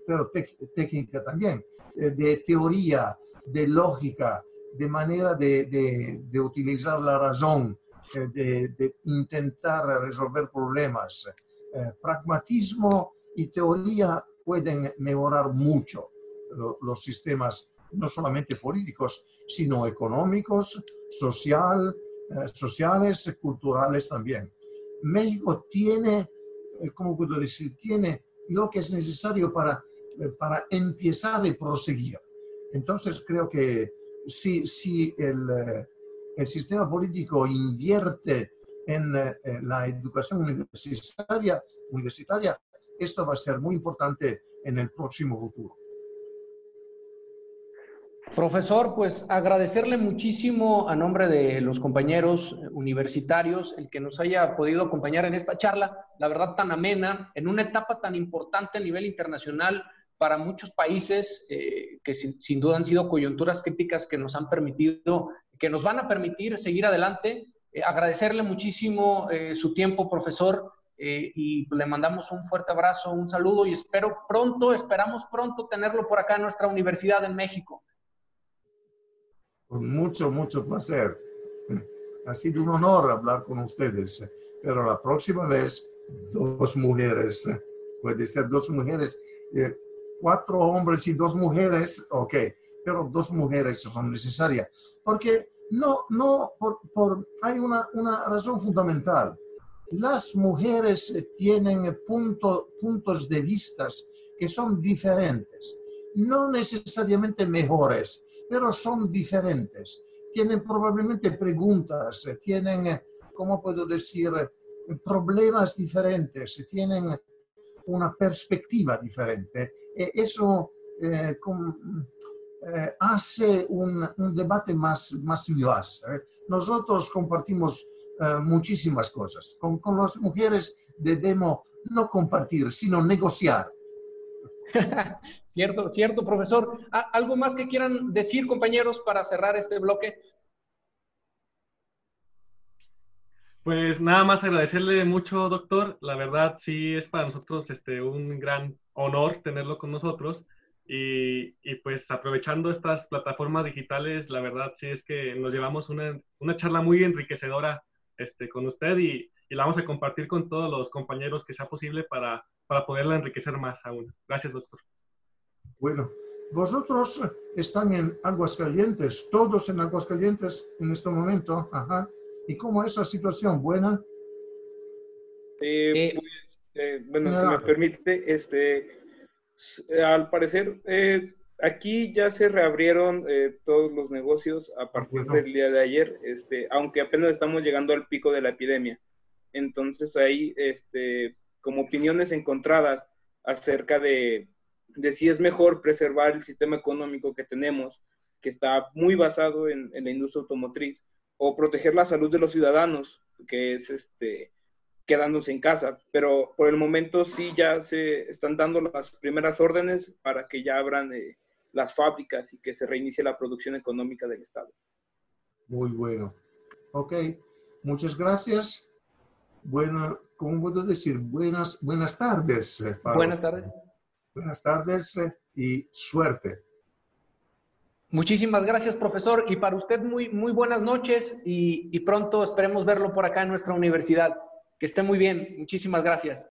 pero 0.06 0.32
técnica 0.76 1.24
también, 1.24 1.64
eh, 1.96 2.12
de 2.12 2.38
teoría, 2.38 3.18
de 3.46 3.68
lógica, 3.68 4.44
de 4.74 4.88
manera 4.88 5.36
de, 5.36 6.22
utilizar 6.40 7.00
la 7.02 7.18
razón, 7.18 7.78
eh, 7.78 7.87
de, 8.14 8.70
de, 8.70 8.96
intentar 9.06 9.86
resolver 10.02 10.50
problemas. 10.50 11.30
Eh, 11.74 11.94
pragmatismo 12.02 13.14
y 13.36 13.48
teoría 13.48 14.24
pueden 14.44 14.94
mejorar 15.00 15.54
mucho 15.54 16.10
los 16.82 17.04
sistemas, 17.04 17.70
no 17.92 18.08
solamente 18.08 18.56
políticos, 18.56 19.26
sino 19.48 19.86
económicos, 19.86 20.82
social, 21.10 21.96
eh, 22.30 22.48
sociales, 22.48 23.38
culturales 23.42 24.10
también. 24.10 24.52
México 25.04 25.66
tiene, 25.70 26.30
eh, 26.82 26.92
¿cómo 26.94 27.16
puedo 27.16 27.40
decir? 27.40 27.78
Tiene 27.78 28.24
lo 28.50 28.70
que 28.70 28.80
es 28.80 28.92
necesario 28.92 29.54
para, 29.54 29.84
eh, 30.20 30.30
para 30.30 30.66
empezar 30.70 31.46
y 31.46 31.54
proseguir. 31.54 32.20
Entonces 32.74 33.24
creo 33.26 33.48
que 33.48 33.94
si, 34.26 34.66
si 34.66 35.16
el, 35.18 35.88
el 36.38 36.48
sistema 36.48 36.90
político 36.90 37.48
invierte 37.48 38.52
en 38.86 39.12
la 39.12 39.86
educación 39.86 40.44
universitaria, 40.44 41.62
universitaria, 41.92 42.58
esto 43.00 43.26
va 43.26 43.34
a 43.34 43.38
ser 43.38 43.60
muy 43.60 43.76
importante 43.76 44.44
en 44.64 44.78
el 44.80 44.92
próximo 44.92 45.40
futuro. 45.40 45.76
Profesor, 48.36 48.94
pues 48.94 49.26
agradecerle 49.30 49.98
muchísimo 49.98 50.90
a 50.90 50.96
nombre 50.96 51.28
de 51.28 51.62
los 51.62 51.80
compañeros 51.80 52.56
universitarios 52.72 53.74
el 53.78 53.90
que 53.90 54.00
nos 54.00 54.20
haya 54.20 54.56
podido 54.56 54.84
acompañar 54.84 55.26
en 55.26 55.34
esta 55.34 55.58
charla, 55.58 56.06
la 56.20 56.28
verdad 56.28 56.54
tan 56.56 56.72
amena, 56.72 57.32
en 57.36 57.48
una 57.48 57.64
etapa 57.64 58.00
tan 58.00 58.16
importante 58.16 58.78
a 58.78 58.82
nivel 58.82 59.06
internacional 59.06 59.84
para 60.18 60.38
muchos 60.38 60.72
países 60.72 61.46
eh, 61.50 62.00
que 62.04 62.14
sin, 62.14 62.60
duda 62.60 62.78
han 62.78 62.84
sido 62.84 63.10
coyunturas 63.10 63.62
críticas 63.62 64.06
que 64.06 64.18
nos 64.18 64.36
han 64.36 64.50
permitido, 64.50 65.30
que 65.60 65.70
nos 65.70 65.84
van 65.84 66.00
a 66.00 66.08
permitir 66.08 66.58
seguir 66.58 66.86
adelante. 66.86 67.48
Eh, 67.72 67.84
agradecerle 67.84 68.44
muchísimo 68.44 69.30
eh, 69.30 69.56
su 69.56 69.74
tiempo, 69.74 70.10
profesor, 70.10 70.74
y 71.00 71.68
le 71.76 71.86
mandamos 71.86 72.32
un 72.32 72.44
fuerte 72.46 72.72
abrazo, 72.72 73.12
un 73.12 73.30
saludo 73.30 73.68
y 73.68 73.72
espero 73.74 74.18
pronto, 74.28 74.74
esperamos 74.74 75.26
pronto 75.32 75.68
tenerlo 75.68 76.08
por 76.08 76.18
acá 76.18 76.38
en 76.38 76.42
nuestra 76.42 76.68
universidad 76.68 77.24
en 77.24 77.36
México. 77.36 77.84
Con 79.68 79.88
mucho, 79.88 80.32
mucho 80.32 80.66
placer. 80.66 81.20
Ha 82.26 82.34
sido 82.34 82.64
un 82.64 82.70
honor 82.70 83.12
hablar 83.12 83.44
con 83.44 83.60
ustedes, 83.60 84.30
pero 84.64 84.84
la 84.84 85.02
próxima 85.02 85.46
vez 85.46 85.88
dos 86.34 86.76
mujeres, 86.76 87.48
puede 88.02 88.26
ser 88.26 88.50
dos 88.50 88.70
mujeres, 88.70 89.22
eh, 89.56 89.76
cuatro 90.22 90.60
hombres 90.60 91.08
y 91.08 91.14
dos 91.14 91.36
mujeres, 91.36 92.08
ok, 92.10 92.36
pero 92.88 93.10
dos 93.12 93.34
mujeres 93.34 93.82
son 93.82 94.10
necesarias, 94.10 94.70
porque 95.04 95.50
no, 95.72 96.06
no, 96.10 96.54
por, 96.58 96.80
por, 96.94 97.28
hay 97.42 97.60
una, 97.60 97.86
una 97.94 98.24
razón 98.30 98.62
fundamental. 98.62 99.38
Las 99.92 100.34
mujeres 100.38 101.28
tienen 101.36 102.00
punto, 102.08 102.70
puntos 102.80 103.28
de 103.28 103.42
vista 103.42 103.90
que 104.40 104.48
son 104.48 104.80
diferentes, 104.80 105.78
no 106.16 106.50
necesariamente 106.50 107.46
mejores, 107.46 108.24
pero 108.50 108.72
son 108.72 109.12
diferentes. 109.12 110.02
Tienen 110.32 110.64
probablemente 110.64 111.32
preguntas, 111.32 112.26
tienen, 112.42 113.02
¿cómo 113.36 113.62
puedo 113.62 113.86
decir?, 113.86 114.32
problemas 115.04 115.76
diferentes, 115.76 116.66
tienen 116.72 117.20
una 117.88 118.16
perspectiva 118.16 118.98
diferente. 118.98 119.74
E 119.94 120.10
eso 120.14 120.72
eh, 121.00 121.38
con, 121.40 121.78
eh, 122.68 122.96
hace 123.00 123.66
un, 123.70 124.08
un, 124.18 124.36
debate 124.36 124.74
más, 124.74 125.14
más 125.24 125.48
vivaz. 125.48 126.04
¿eh? 126.08 126.22
Nosotros 126.50 127.10
compartimos 127.12 127.86
eh, 128.20 128.36
muchísimas 128.42 129.10
cosas. 129.10 129.56
Con, 129.60 129.80
con 129.80 129.98
las 129.98 130.18
mujeres 130.18 130.78
debemos 130.98 131.60
no 131.86 132.10
compartir, 132.10 132.72
sino 132.74 133.02
negociar 133.04 133.72
cierto, 135.46 135.90
cierto, 135.90 136.26
profesor. 136.26 136.80
¿Algo 136.92 137.36
más 137.36 137.56
que 137.56 137.68
quieran 137.68 138.14
decir, 138.14 138.48
compañeros, 138.48 139.02
para 139.06 139.24
cerrar 139.24 139.56
este 139.56 139.80
bloque? 139.80 140.20
Pues 143.64 144.02
nada 144.02 144.24
más 144.24 144.44
agradecerle 144.44 145.04
mucho, 145.04 145.50
doctor. 145.50 145.98
La 146.02 146.16
verdad, 146.16 146.56
sí 146.58 146.96
es 146.96 147.10
para 147.10 147.26
nosotros 147.26 147.70
este, 147.70 148.02
un 148.02 148.40
gran 148.40 148.78
honor 148.94 149.42
tenerlo 149.44 149.78
con 149.78 149.92
nosotros. 149.92 150.46
Y, 150.88 151.56
y, 151.64 151.76
pues 151.84 152.10
aprovechando 152.12 152.72
estas 152.72 153.08
plataformas 153.08 153.66
digitales, 153.66 154.30
la 154.30 154.40
verdad 154.40 154.72
sí 154.74 154.88
es 154.88 155.04
que 155.04 155.36
nos 155.36 155.54
llevamos 155.54 155.90
una, 155.90 156.18
una 156.40 156.56
charla 156.56 156.82
muy 156.82 157.04
enriquecedora 157.04 157.84
este, 158.18 158.48
con 158.48 158.66
usted 158.66 158.98
y, 158.98 159.30
y, 159.50 159.56
la 159.56 159.64
vamos 159.64 159.78
a 159.78 159.86
compartir 159.86 160.28
con 160.28 160.48
todos 160.48 160.72
los 160.72 160.90
compañeros 160.90 161.46
que 161.46 161.54
sea 161.54 161.68
posible 161.68 162.04
para 162.04 162.46
para 162.68 162.86
poderla 162.86 163.16
enriquecer 163.16 163.54
más 163.54 163.84
aún. 163.86 164.14
Gracias, 164.28 164.54
doctor. 164.54 164.80
Bueno, 165.80 166.12
vosotros 166.52 167.22
están 167.56 167.94
en 167.94 168.18
Aguascalientes, 168.24 169.30
todos 169.32 169.70
en 169.70 169.80
Aguascalientes 169.80 170.70
en 170.80 170.92
este 170.92 171.10
momento. 171.10 171.70
Ajá. 171.72 172.10
¿Y 172.48 172.56
cómo 172.58 172.84
es 172.84 172.98
la 172.98 173.06
situación? 173.06 173.62
¿Buena? 173.62 174.02
Eh, 175.62 175.94
eh, 175.96 176.14
pues, 176.16 176.60
eh, 176.76 177.04
bueno, 177.08 177.40
si 177.40 177.46
me 177.46 177.60
permite, 177.60 178.34
este, 178.34 179.02
al 180.04 180.30
parecer, 180.30 180.80
aquí 181.60 182.14
ya 182.14 182.30
se 182.30 182.50
reabrieron 182.50 183.26
todos 183.66 183.92
los 183.92 184.10
negocios 184.12 184.72
a 184.78 184.92
partir 184.92 185.24
del 185.26 185.46
día 185.46 185.70
de 185.70 185.80
ayer, 185.80 186.20
este, 186.24 186.68
aunque 186.70 187.02
apenas 187.02 187.32
estamos 187.32 187.64
llegando 187.64 187.94
al 187.94 188.08
pico 188.08 188.32
de 188.32 188.42
la 188.42 188.50
epidemia. 188.50 189.00
Entonces 189.54 190.16
ahí, 190.16 190.54
este, 190.58 191.36
como 191.62 191.82
opiniones 191.82 192.32
encontradas 192.32 193.08
acerca 193.44 194.00
de, 194.00 194.48
de, 194.90 195.12
si 195.12 195.30
es 195.30 195.40
mejor 195.40 195.82
preservar 195.82 196.34
el 196.34 196.44
sistema 196.44 196.76
económico 196.76 197.34
que 197.34 197.44
tenemos, 197.44 198.02
que 198.42 198.50
está 198.50 198.90
muy 198.94 199.16
basado 199.16 199.68
en, 199.70 199.90
en, 199.94 200.04
la 200.04 200.12
industria 200.12 200.42
automotriz, 200.42 201.02
o 201.38 201.56
proteger 201.56 201.96
la 201.96 202.06
salud 202.06 202.32
de 202.32 202.40
los 202.40 202.52
ciudadanos, 202.52 203.22
que 203.48 203.74
es 203.74 203.90
este, 203.90 204.52
quedándose 205.08 205.52
en 205.52 205.62
casa. 205.62 205.98
Pero 206.12 206.54
por 206.56 206.68
el 206.68 206.78
momento 206.78 207.26
sí 207.26 207.52
ya 207.58 207.82
se 207.82 208.30
están 208.30 208.58
dando 208.58 208.82
las 208.82 209.12
primeras 209.12 209.60
órdenes 209.60 210.14
para 210.22 210.48
que 210.48 210.62
ya 210.64 210.78
abran 210.78 211.12
eh, 211.14 211.38
las 211.72 211.96
fábricas 211.96 212.54
y 212.54 212.60
que 212.60 212.74
se 212.74 212.86
reinicie 212.86 213.24
la 213.24 213.38
producción 213.38 213.76
económica 213.76 214.28
del 214.28 214.42
Estado. 214.42 214.70
Muy 215.68 215.90
bueno. 215.92 216.36
Ok, 216.92 217.14
muchas 217.84 218.18
gracias. 218.18 218.90
Bueno, 219.64 220.20
¿cómo 220.36 220.62
puedo 220.62 220.84
decir? 220.84 221.18
Buenas, 221.18 221.80
buenas 221.82 222.18
tardes. 222.18 222.82
Eh, 222.82 222.98
buenas 223.04 223.42
tardes. 223.42 223.66
Buenas 224.36 224.62
tardes 224.62 225.18
eh, 225.18 225.36
y 225.56 225.88
suerte. 225.92 226.64
Muchísimas 228.10 228.66
gracias, 228.66 228.96
profesor. 228.96 229.46
Y 229.50 229.58
para 229.58 229.76
usted, 229.76 230.02
muy, 230.02 230.30
muy 230.30 230.54
buenas 230.54 230.82
noches 230.82 231.42
y, 231.44 231.90
y 231.92 232.00
pronto 232.02 232.44
esperemos 232.44 232.86
verlo 232.86 233.12
por 233.12 233.26
acá 233.26 233.42
en 233.42 233.50
nuestra 233.50 233.74
universidad. 233.74 234.38
Que 234.80 234.86
esté 234.86 235.02
muy 235.04 235.18
bien. 235.18 235.56
Muchísimas 235.58 236.04
gracias. 236.04 236.48